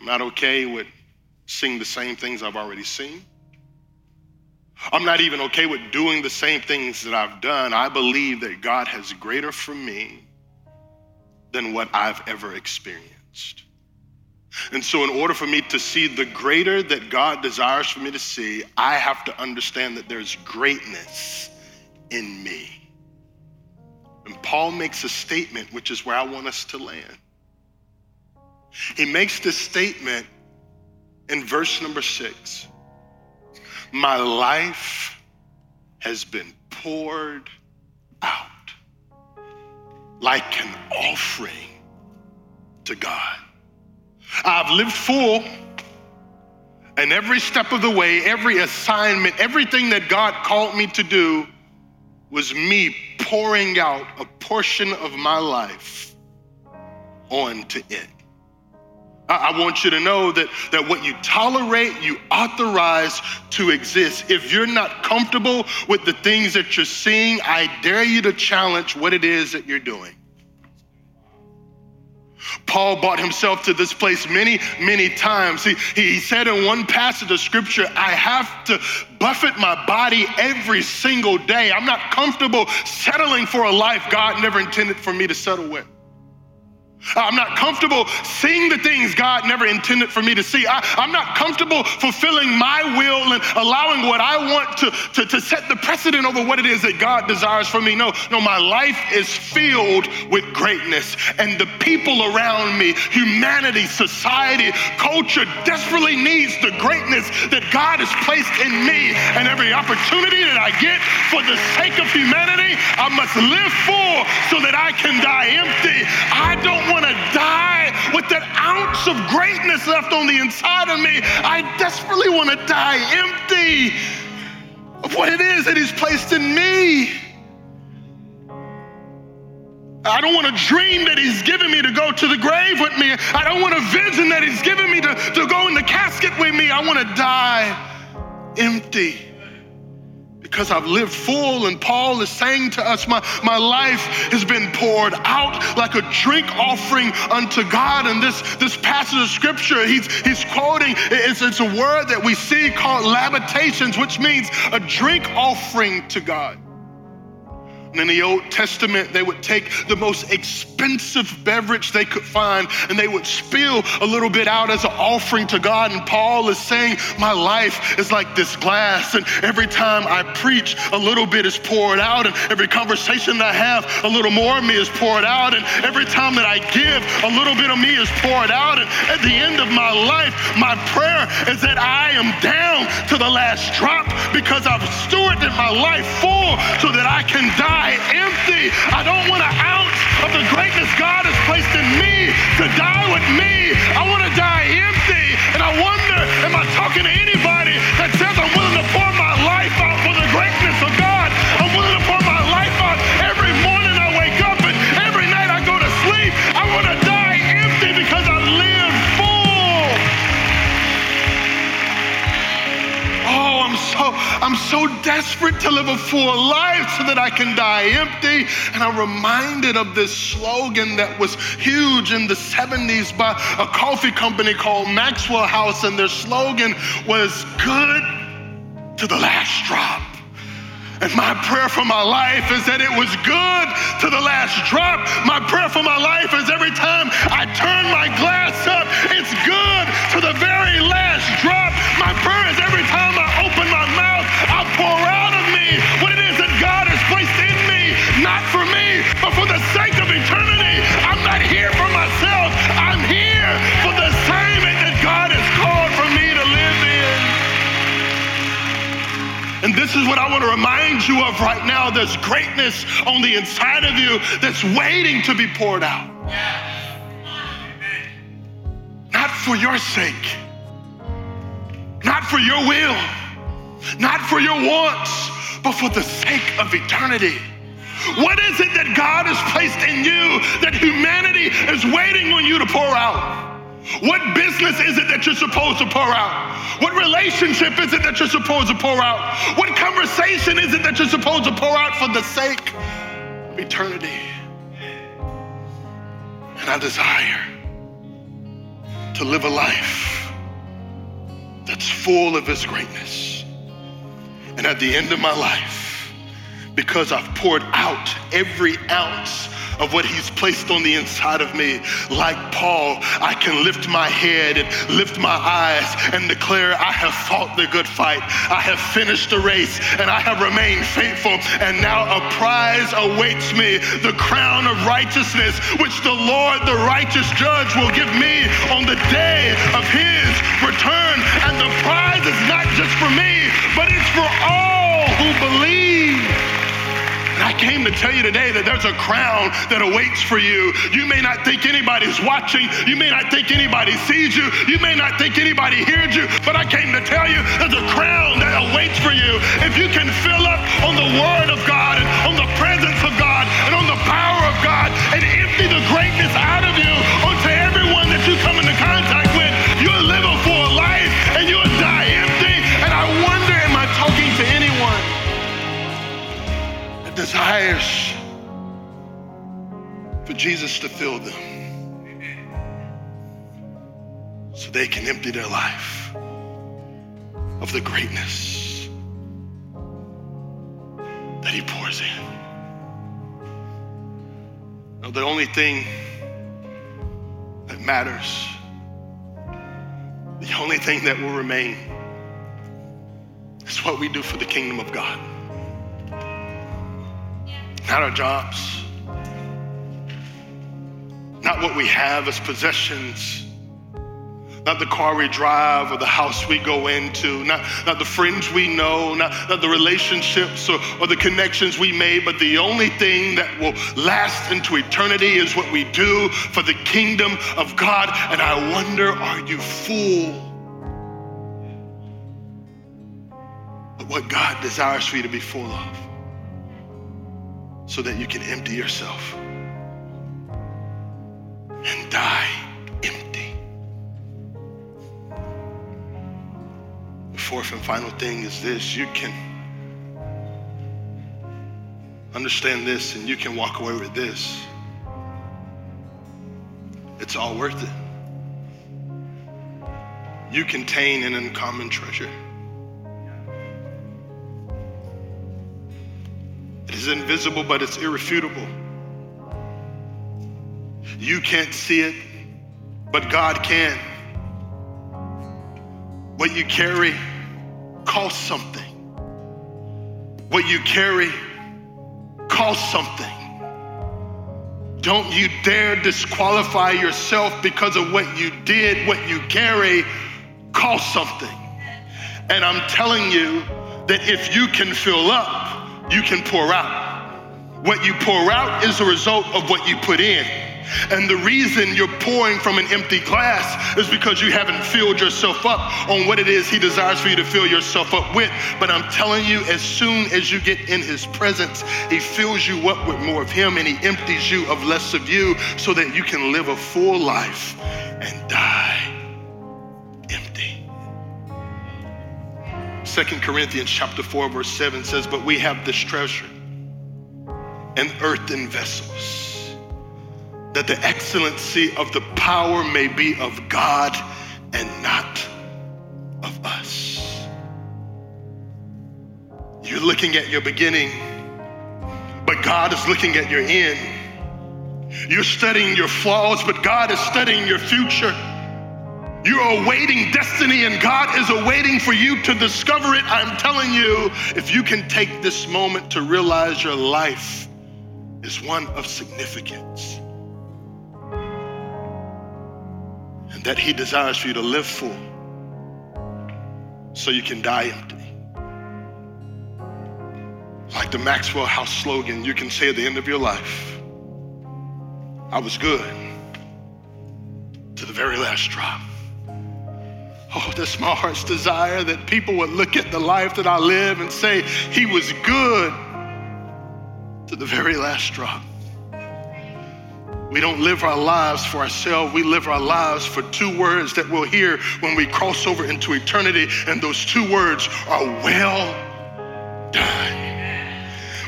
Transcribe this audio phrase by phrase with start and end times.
[0.00, 0.86] I'm not okay with
[1.46, 3.24] seeing the same things I've already seen.
[4.92, 7.74] I'm not even okay with doing the same things that I've done.
[7.74, 10.24] I believe that God has greater for me
[11.52, 13.64] than what I've ever experienced.
[14.72, 18.10] And so, in order for me to see the greater that God desires for me
[18.10, 21.50] to see, I have to understand that there's greatness
[22.10, 22.68] in me.
[24.26, 27.18] And Paul makes a statement, which is where I want us to land.
[28.70, 30.26] He makes this statement
[31.28, 32.66] in verse number six
[33.92, 35.20] My life
[36.00, 37.50] has been poured
[38.22, 38.46] out
[40.20, 41.82] like an offering
[42.84, 43.36] to God.
[44.44, 45.42] I've lived full,
[46.96, 51.46] and every step of the way, every assignment, everything that God called me to do
[52.30, 56.14] was me pouring out a portion of my life
[57.28, 58.08] onto it.
[59.34, 64.30] I want you to know that, that what you tolerate, you authorize to exist.
[64.30, 68.96] If you're not comfortable with the things that you're seeing, I dare you to challenge
[68.96, 70.14] what it is that you're doing.
[72.66, 75.62] Paul brought himself to this place many, many times.
[75.62, 78.78] He, he said in one passage of scripture, I have to
[79.18, 81.70] buffet my body every single day.
[81.70, 85.86] I'm not comfortable settling for a life God never intended for me to settle with.
[87.16, 90.66] I'm not comfortable seeing the things God never intended for me to see.
[90.66, 95.40] I, am not comfortable fulfilling my will and allowing what I want to, to, to
[95.40, 97.94] set the precedent over what it is that God desires for me.
[97.94, 101.16] No, no, my life is filled with greatness.
[101.38, 108.12] And the people around me, humanity, society, culture desperately needs the greatness that God has
[108.28, 109.16] placed in me.
[109.40, 111.00] And every opportunity that I get
[111.32, 114.10] for the sake of humanity, I must live for
[114.52, 116.04] so that I can die empty.
[116.28, 121.00] I don't want to die with that ounce of greatness left on the inside of
[121.00, 121.20] me.
[121.22, 123.96] I desperately want to die empty
[125.02, 127.10] of what it is that He's placed in me.
[130.02, 132.96] I don't want a dream that he's given me to go to the grave with
[132.96, 133.12] me.
[133.34, 136.32] I don't want a vision that he's given me to, to go in the casket
[136.38, 136.70] with me.
[136.70, 137.68] I want to die
[138.56, 139.29] empty
[140.50, 141.66] because I've lived full.
[141.66, 146.02] And Paul is saying to us, my, my life has been poured out like a
[146.10, 148.06] drink offering unto God.
[148.06, 152.34] And this, this passage of scripture, he's, he's quoting, it's, it's a word that we
[152.34, 156.58] see called lamentations, which means a drink offering to God.
[157.92, 162.68] And in the Old Testament, they would take the most expensive beverage they could find
[162.88, 165.90] and they would spill a little bit out as an offering to God.
[165.90, 169.14] And Paul is saying, My life is like this glass.
[169.14, 172.26] And every time I preach, a little bit is poured out.
[172.26, 175.54] And every conversation I have, a little more of me is poured out.
[175.54, 178.78] And every time that I give, a little bit of me is poured out.
[178.78, 183.18] And at the end of my life, my prayer is that I am down to
[183.18, 187.96] the last drop because I've stewarded my life full so that I can die die
[188.12, 188.68] empty.
[188.92, 192.28] I don't want an ounce of the greatness God has placed in me
[192.60, 193.72] to die with me.
[193.96, 195.24] I want to die empty.
[195.56, 198.69] And I wonder, am I talking to anybody that says I'm willing
[214.42, 218.48] I'm so desperate to live a full life so that I can die empty.
[218.72, 224.10] And I'm reminded of this slogan that was huge in the 70s by a coffee
[224.10, 225.84] company called Maxwell House.
[225.84, 226.74] And their slogan
[227.06, 228.02] was good
[228.96, 230.00] to the last drop.
[231.04, 233.68] And my prayer for my life is that it was good
[234.04, 235.04] to the last drop.
[235.24, 239.84] My prayer for my life is every time I turn my glass up, it's good
[240.16, 241.72] to the very last drop.
[241.96, 243.29] My prayer is every time I
[244.80, 247.92] pour out of me what it is that God has placed in me,
[248.24, 250.80] not for me, but for the sake of eternity.
[251.04, 252.48] I'm not here for myself.
[252.80, 253.52] I'm here
[253.84, 257.20] for the assignment that God has called for me to live in.
[259.68, 261.92] And this is what I want to remind you of right now.
[261.92, 266.08] There's greatness on the inside of you that's waiting to be poured out.
[269.12, 270.38] Not for your sake,
[272.02, 272.96] not for your will,
[274.00, 275.30] not for your wants,
[275.62, 277.36] but for the sake of eternity.
[278.16, 282.58] What is it that God has placed in you that humanity is waiting on you
[282.58, 283.60] to pour out?
[284.00, 286.80] What business is it that you're supposed to pour out?
[286.80, 289.20] What relationship is it that you're supposed to pour out?
[289.58, 292.72] What conversation is it that you're supposed to pour out for the sake
[293.52, 294.20] of eternity?
[296.56, 297.44] And I desire
[299.14, 300.32] to live a life
[301.66, 303.29] that's full of His greatness.
[304.60, 306.12] And at the end of my life,
[306.74, 309.48] because I've poured out every ounce
[309.80, 311.80] of what He's placed on the inside of me.
[312.10, 317.14] Like Paul, I can lift my head and lift my eyes and declare, I have
[317.14, 318.22] fought the good fight.
[318.50, 321.36] I have finished the race and I have remained faithful.
[321.60, 327.28] And now a prize awaits me the crown of righteousness, which the Lord, the righteous
[327.40, 331.16] judge, will give me on the day of His return.
[331.48, 335.89] And the prize is not just for me, but it's for all who believe.
[337.50, 340.70] I came to tell you today that there's a crown that awaits for you.
[340.94, 342.62] You may not think anybody's watching.
[342.86, 344.46] You may not think anybody sees you.
[344.70, 346.30] You may not think anybody hears you.
[346.46, 349.42] But I came to tell you there's a crown that awaits for you.
[349.66, 353.18] If you can fill up on the Word of God and on the presence of
[353.18, 357.29] God and on the power of God and empty the greatness out of you
[367.20, 368.14] desires
[370.24, 371.34] for Jesus to fill them
[374.54, 376.16] so they can empty their life
[377.60, 378.88] of the greatness
[381.42, 382.24] that He pours in.
[385.02, 385.84] Now, the only thing
[387.66, 388.48] that matters,
[390.40, 391.76] the only thing that will remain,
[393.66, 395.20] is what we do for the kingdom of God
[397.90, 398.84] not our jobs,
[401.42, 403.44] not what we have as possessions,
[404.64, 408.52] not the car we drive or the house we go into, not, not the friends
[408.52, 412.90] we know, not, not the relationships or, or the connections we made, but the only
[412.90, 418.08] thing that will last into eternity is what we do for the kingdom of God.
[418.30, 420.30] And I wonder, are you full
[423.98, 426.09] of what God desires for you to be full of?
[427.90, 429.34] So that you can empty yourself
[431.84, 432.48] and die
[433.02, 433.52] empty.
[437.32, 439.32] The fourth and final thing is this you can
[442.32, 444.64] understand this and you can walk away with this.
[447.18, 447.90] It's all worth it.
[450.52, 452.30] You contain an uncommon treasure.
[456.90, 458.66] It is invisible, but it's irrefutable.
[461.20, 462.16] You can't see it,
[463.12, 463.96] but God can.
[466.36, 467.14] What you carry
[468.06, 468.82] costs something.
[470.48, 471.30] What you carry
[472.48, 473.36] costs something.
[475.00, 479.06] Don't you dare disqualify yourself because of what you did.
[479.06, 480.02] What you carry
[480.72, 481.56] costs something.
[482.48, 483.60] And I'm telling you
[484.08, 485.79] that if you can fill up,
[486.10, 487.10] you can pour out.
[487.84, 490.44] What you pour out is a result of what you put in.
[491.10, 495.64] And the reason you're pouring from an empty glass is because you haven't filled yourself
[495.64, 498.50] up on what it is He desires for you to fill yourself up with.
[498.80, 502.88] But I'm telling you, as soon as you get in His presence, He fills you
[502.88, 506.14] up with more of Him and He empties you of less of you so that
[506.14, 508.89] you can live a full life and die
[513.10, 516.46] Second Corinthians chapter 4, verse 7 says, But we have this treasure
[517.96, 519.74] in earthen vessels,
[520.74, 524.16] that the excellency of the power may be of God
[524.72, 525.44] and not
[526.44, 527.44] of us.
[529.82, 531.10] You're looking at your beginning,
[532.46, 533.98] but God is looking at your end.
[535.28, 538.32] You're studying your flaws, but God is studying your future.
[539.42, 543.24] You're awaiting destiny, and God is awaiting for you to discover it.
[543.24, 547.66] I'm telling you, if you can take this moment to realize your life
[548.42, 550.18] is one of significance,
[553.52, 555.16] and that He desires for you to live full
[557.14, 558.16] so you can die empty.
[560.94, 563.98] Like the Maxwell House slogan, you can say at the end of your life,
[565.50, 566.04] I was good
[567.96, 569.00] to the very last drop.
[570.52, 574.20] Oh, that's my heart's desire that people would look at the life that I live
[574.20, 575.92] and say, He was good
[577.46, 578.62] to the very last drop.
[580.50, 582.34] We don't live our lives for ourselves.
[582.34, 586.12] We live our lives for two words that we'll hear when we cross over into
[586.12, 586.66] eternity.
[586.88, 590.39] And those two words are well done.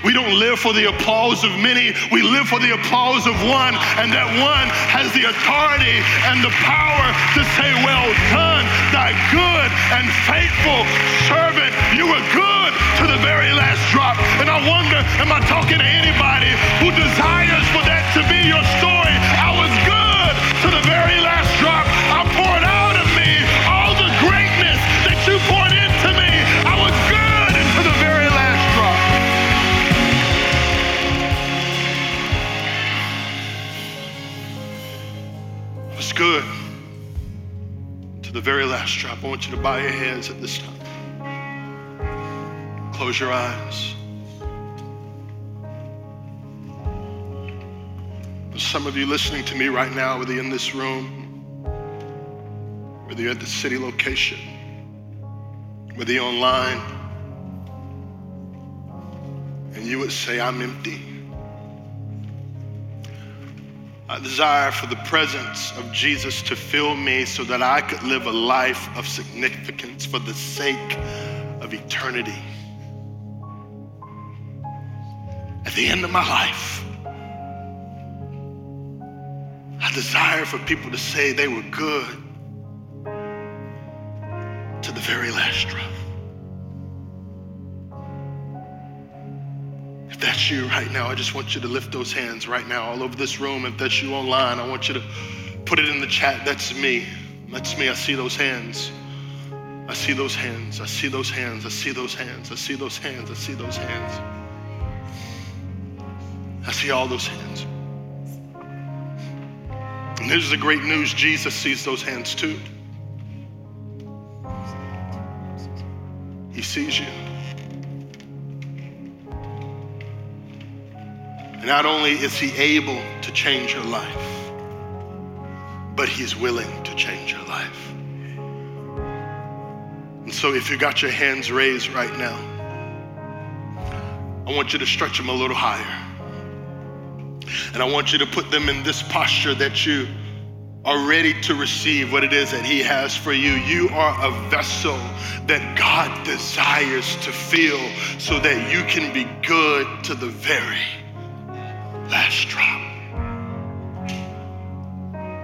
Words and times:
We 0.04 0.12
don't 0.12 0.34
live 0.34 0.58
for 0.58 0.72
the 0.72 0.90
applause 0.90 1.44
of 1.44 1.54
many, 1.62 1.94
we 2.10 2.22
live 2.22 2.50
for 2.50 2.58
the 2.58 2.74
applause 2.74 3.26
of 3.26 3.38
one, 3.46 3.78
and 4.02 4.10
that 4.10 4.26
one 4.42 4.66
has 4.90 5.06
the 5.14 5.30
authority 5.30 6.02
and 6.26 6.42
the 6.42 6.50
power 6.58 7.06
to 7.38 7.40
say, 7.54 7.70
Well 7.86 8.10
done, 8.34 8.66
thy 8.90 9.14
good 9.30 9.70
and 9.94 10.10
faithful 10.26 10.82
servant. 11.30 11.70
You 11.94 12.10
were 12.10 12.24
good 12.34 12.70
to 12.98 13.04
the 13.06 13.20
very 13.22 13.54
last 13.54 13.78
drop. 13.94 14.18
And 14.42 14.50
I 14.50 14.58
wonder, 14.66 14.98
am 15.22 15.30
I 15.30 15.38
talking 15.46 15.78
to 15.78 15.86
anybody 15.86 16.50
who 16.82 16.90
desires 16.90 17.66
for 17.70 17.86
that 17.86 18.02
to 18.18 18.26
be 18.26 18.42
your 18.42 18.64
story? 18.82 19.14
I 19.38 19.54
was 19.54 19.70
good 19.86 20.34
to 20.66 20.68
the 20.74 20.82
very 20.82 21.22
last 21.22 21.50
drop. 21.62 21.86
I 22.10 22.26
poured 22.26 22.66
out 22.66 22.98
of 22.98 23.06
me 23.14 23.38
all 23.70 23.94
the 23.94 24.10
greatness 24.18 24.82
that 25.06 25.18
you 25.30 25.38
poured 25.46 25.61
I 39.22 39.28
want 39.28 39.46
you 39.48 39.54
to 39.54 39.62
bow 39.62 39.76
your 39.76 39.88
heads 39.88 40.30
at 40.30 40.40
this 40.40 40.58
time. 40.58 40.74
Close 42.92 43.20
your 43.20 43.32
eyes. 43.32 43.94
There's 48.50 48.64
some 48.64 48.88
of 48.88 48.96
you 48.96 49.06
listening 49.06 49.44
to 49.44 49.54
me 49.54 49.68
right 49.68 49.92
now, 49.92 50.18
whether 50.18 50.32
you're 50.32 50.42
in 50.42 50.50
this 50.50 50.74
room, 50.74 51.06
whether 53.06 53.22
you're 53.22 53.30
at 53.30 53.38
the 53.38 53.46
city 53.46 53.78
location, 53.78 54.40
whether 55.94 56.12
you're 56.12 56.24
online, 56.24 56.80
and 59.74 59.86
you 59.86 60.00
would 60.00 60.10
say, 60.10 60.40
I'm 60.40 60.60
empty. 60.60 61.11
I 64.12 64.18
desire 64.18 64.70
for 64.70 64.86
the 64.88 64.96
presence 65.06 65.72
of 65.78 65.90
Jesus 65.90 66.42
to 66.42 66.54
fill 66.54 66.94
me 66.94 67.24
so 67.24 67.44
that 67.44 67.62
I 67.62 67.80
could 67.80 68.02
live 68.02 68.26
a 68.26 68.30
life 68.30 68.94
of 68.94 69.08
significance 69.08 70.04
for 70.04 70.18
the 70.18 70.34
sake 70.34 70.98
of 71.62 71.72
eternity. 71.72 72.38
At 75.64 75.72
the 75.72 75.86
end 75.86 76.04
of 76.04 76.10
my 76.10 76.28
life, 76.28 76.84
I 79.80 79.90
desire 79.94 80.44
for 80.44 80.58
people 80.58 80.90
to 80.90 80.98
say 80.98 81.32
they 81.32 81.48
were 81.48 81.64
good 81.70 82.06
to 84.82 84.92
the 84.92 85.00
very 85.00 85.30
last 85.30 85.68
drop. 85.68 86.01
That's 90.22 90.50
you 90.50 90.66
right 90.68 90.90
now, 90.92 91.08
I 91.08 91.16
just 91.16 91.34
want 91.34 91.54
you 91.54 91.60
to 91.60 91.66
lift 91.66 91.90
those 91.90 92.12
hands 92.12 92.46
right 92.46 92.66
now 92.66 92.84
all 92.84 93.02
over 93.02 93.16
this 93.16 93.40
room. 93.40 93.66
If 93.66 93.76
that's 93.76 94.00
you 94.00 94.14
online, 94.14 94.60
I 94.60 94.66
want 94.66 94.86
you 94.88 94.94
to 94.94 95.02
put 95.64 95.80
it 95.80 95.88
in 95.88 96.00
the 96.00 96.06
chat. 96.06 96.46
That's 96.46 96.74
me. 96.74 97.04
That's 97.50 97.76
me. 97.76 97.88
I 97.88 97.94
see 97.94 98.14
those 98.14 98.36
hands. 98.36 98.92
I 99.88 99.94
see 99.94 100.12
those 100.12 100.34
hands. 100.34 100.80
I 100.80 100.86
see 100.86 101.08
those 101.08 101.28
hands. 101.28 101.66
I 101.66 101.70
see 101.70 101.90
those 101.90 102.14
hands. 102.14 102.52
I 102.52 102.54
see 102.54 102.74
those 102.74 102.96
hands. 102.96 103.30
I 103.30 103.34
see 103.34 103.54
those 103.54 103.76
hands. 103.76 104.12
I 106.66 106.70
see 106.70 106.92
all 106.92 107.08
those 107.08 107.26
hands. 107.26 107.66
And 110.20 110.30
here's 110.30 110.50
the 110.50 110.56
great 110.56 110.84
news 110.84 111.12
Jesus 111.12 111.52
sees 111.52 111.84
those 111.84 112.02
hands 112.02 112.36
too. 112.36 112.58
He 116.52 116.62
sees 116.62 117.00
you. 117.00 117.21
And 121.62 121.68
not 121.68 121.86
only 121.86 122.10
is 122.10 122.36
he 122.36 122.50
able 122.56 123.00
to 123.20 123.30
change 123.30 123.72
your 123.72 123.84
life, 123.84 124.50
but 125.94 126.08
he's 126.08 126.34
willing 126.34 126.82
to 126.82 126.92
change 126.96 127.30
your 127.30 127.44
life. 127.44 127.92
And 130.24 130.34
so 130.34 130.54
if 130.54 130.68
you 130.68 130.76
got 130.76 131.02
your 131.02 131.12
hands 131.12 131.52
raised 131.52 131.88
right 131.90 132.12
now, 132.18 132.36
I 134.44 134.52
want 134.52 134.72
you 134.72 134.80
to 134.80 134.86
stretch 134.86 135.18
them 135.18 135.28
a 135.28 135.32
little 135.32 135.54
higher. 135.54 135.86
And 137.74 137.80
I 137.80 137.88
want 137.88 138.12
you 138.12 138.18
to 138.18 138.26
put 138.26 138.50
them 138.50 138.68
in 138.68 138.82
this 138.82 139.00
posture 139.04 139.54
that 139.54 139.86
you 139.86 140.08
are 140.84 141.06
ready 141.06 141.40
to 141.42 141.54
receive 141.54 142.10
what 142.10 142.24
it 142.24 142.32
is 142.32 142.50
that 142.50 142.64
He 142.64 142.80
has 142.80 143.16
for 143.16 143.32
you. 143.32 143.52
You 143.52 143.88
are 143.90 144.26
a 144.26 144.32
vessel 144.50 144.98
that 145.46 145.78
God 145.78 146.26
desires 146.26 147.14
to 147.18 147.30
fill 147.30 147.78
so 148.18 148.40
that 148.40 148.72
you 148.72 148.82
can 148.88 149.12
be 149.12 149.28
good 149.46 149.86
to 150.02 150.16
the 150.16 150.26
very 150.26 151.01
last 152.12 152.46
drop. 152.48 152.82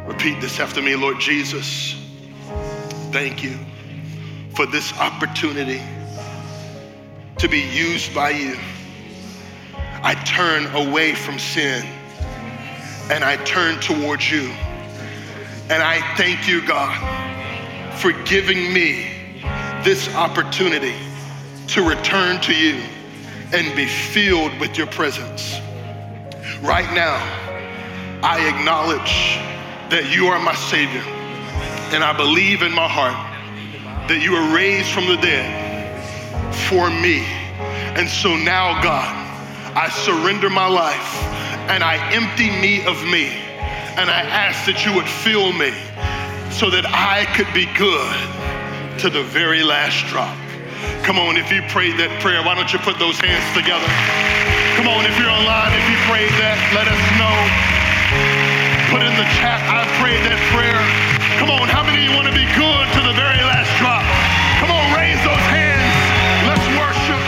Repeat 0.07 0.39
this 0.43 0.61
after 0.61 0.83
me, 0.83 0.97
Lord 0.97 1.19
Jesus. 1.19 1.97
Thank 3.11 3.43
you 3.43 3.59
for 4.55 4.66
this 4.66 4.93
opportunity 4.99 5.81
to 7.39 7.49
be 7.49 7.61
used 7.61 8.14
by 8.14 8.31
you. 8.31 8.59
I 10.03 10.14
turn 10.27 10.66
away 10.75 11.14
from 11.14 11.39
sin 11.39 11.87
and 13.11 13.25
I 13.25 13.37
turn 13.45 13.81
towards 13.81 14.31
you. 14.31 14.51
And 15.71 15.83
I 15.83 16.01
thank 16.19 16.47
you, 16.47 16.66
God, 16.66 16.95
for 17.99 18.12
giving 18.25 18.75
me 18.75 19.07
this 19.85 20.14
opportunity 20.14 20.97
to 21.69 21.83
return 21.83 22.43
to 22.43 22.55
you 22.55 22.83
and 23.55 23.75
be 23.75 23.87
filled 23.87 24.59
with 24.61 24.77
your 24.77 24.89
presence. 24.89 25.61
Right 26.62 26.92
now, 26.92 27.14
I 28.20 28.42
acknowledge 28.48 29.38
that 29.94 30.11
you 30.11 30.26
are 30.26 30.40
my 30.40 30.56
Savior, 30.56 31.06
and 31.94 32.02
I 32.02 32.12
believe 32.16 32.62
in 32.62 32.72
my 32.72 32.88
heart 32.88 33.14
that 34.09 34.20
you 34.20 34.32
were 34.32 34.52
raised 34.52 34.90
from 34.90 35.06
the 35.06 35.16
dead 35.22 35.46
for 36.68 36.90
me. 36.90 37.22
And 37.94 38.09
so 38.09 38.34
now, 38.34 38.82
God, 38.82 39.06
I 39.76 39.88
surrender 39.88 40.50
my 40.50 40.66
life 40.66 41.22
and 41.70 41.84
I 41.84 41.94
empty 42.12 42.50
me 42.50 42.84
of 42.86 42.98
me. 43.04 43.28
And 43.94 44.11
I 44.11 44.22
ask 44.26 44.66
that 44.66 44.84
you 44.84 44.92
would 44.94 45.09
fill 45.09 45.52
me 45.52 45.70
so 46.50 46.70
that 46.70 46.86
I 46.86 47.24
could 47.36 47.52
be 47.54 47.66
good 47.78 48.98
to 48.98 49.11
the 49.11 49.22
very 49.22 49.62
last 49.62 50.06
drop. 50.06 50.36
Come 51.04 51.18
on, 51.18 51.36
if 51.36 51.52
you 51.52 51.62
prayed 51.68 51.98
that 51.98 52.11
prayer, 52.20 52.42
why 52.42 52.54
don't 52.54 52.72
you 52.72 52.78
put 52.80 52.98
those 52.98 53.18
hands 53.20 53.46
together? 53.54 54.68
Come 54.89 55.01
on, 55.01 55.05
if 55.05 55.18
you're 55.18 55.28
online, 55.28 55.76
if 55.76 55.84
you 55.84 56.01
prayed 56.09 56.32
that, 56.41 56.57
let 56.72 56.89
us 56.89 56.97
know. 57.20 57.36
Put 58.89 59.05
in 59.05 59.12
the 59.20 59.28
chat, 59.36 59.61
I 59.68 59.84
prayed 60.01 60.24
that 60.24 60.41
prayer. 60.49 60.80
Come 61.36 61.53
on, 61.53 61.68
how 61.68 61.84
many 61.84 62.01
of 62.01 62.09
you 62.09 62.16
want 62.16 62.24
to 62.24 62.32
be 62.32 62.49
good 62.57 62.84
to 62.97 63.01
the 63.05 63.12
very 63.12 63.36
last 63.45 63.68
drop? 63.76 64.01
Come 64.57 64.72
on, 64.72 64.89
raise 64.97 65.20
those 65.20 65.45
hands. 65.53 65.93
Let's 66.49 66.64
worship. 66.80 67.20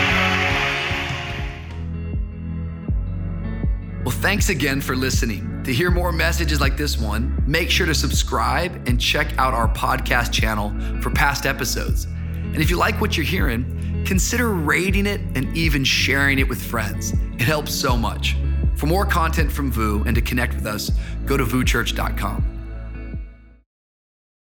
Well, 4.05 4.17
thanks 4.25 4.49
again 4.49 4.81
for 4.81 4.95
listening. 4.95 5.61
To 5.63 5.71
hear 5.71 5.91
more 5.91 6.11
messages 6.11 6.59
like 6.59 6.77
this 6.77 6.97
one, 6.97 7.43
make 7.45 7.69
sure 7.69 7.85
to 7.85 7.93
subscribe 7.93 8.73
and 8.89 8.99
check 8.99 9.37
out 9.37 9.53
our 9.53 9.71
podcast 9.71 10.31
channel 10.33 10.73
for 10.99 11.11
past 11.11 11.45
episodes. 11.45 12.07
And 12.53 12.61
if 12.61 12.69
you 12.69 12.77
like 12.77 12.99
what 12.99 13.17
you're 13.17 13.25
hearing, 13.25 14.03
consider 14.05 14.51
rating 14.51 15.05
it 15.05 15.21
and 15.35 15.55
even 15.55 15.83
sharing 15.83 16.39
it 16.39 16.47
with 16.47 16.61
friends. 16.61 17.13
It 17.33 17.41
helps 17.41 17.73
so 17.73 17.97
much. 17.97 18.35
For 18.75 18.87
more 18.87 19.05
content 19.05 19.51
from 19.51 19.71
VOUS 19.71 20.05
and 20.05 20.15
to 20.15 20.21
connect 20.21 20.55
with 20.55 20.65
us, 20.65 20.91
go 21.25 21.37
to 21.37 21.45
VOUSchurch.com. 21.45 22.60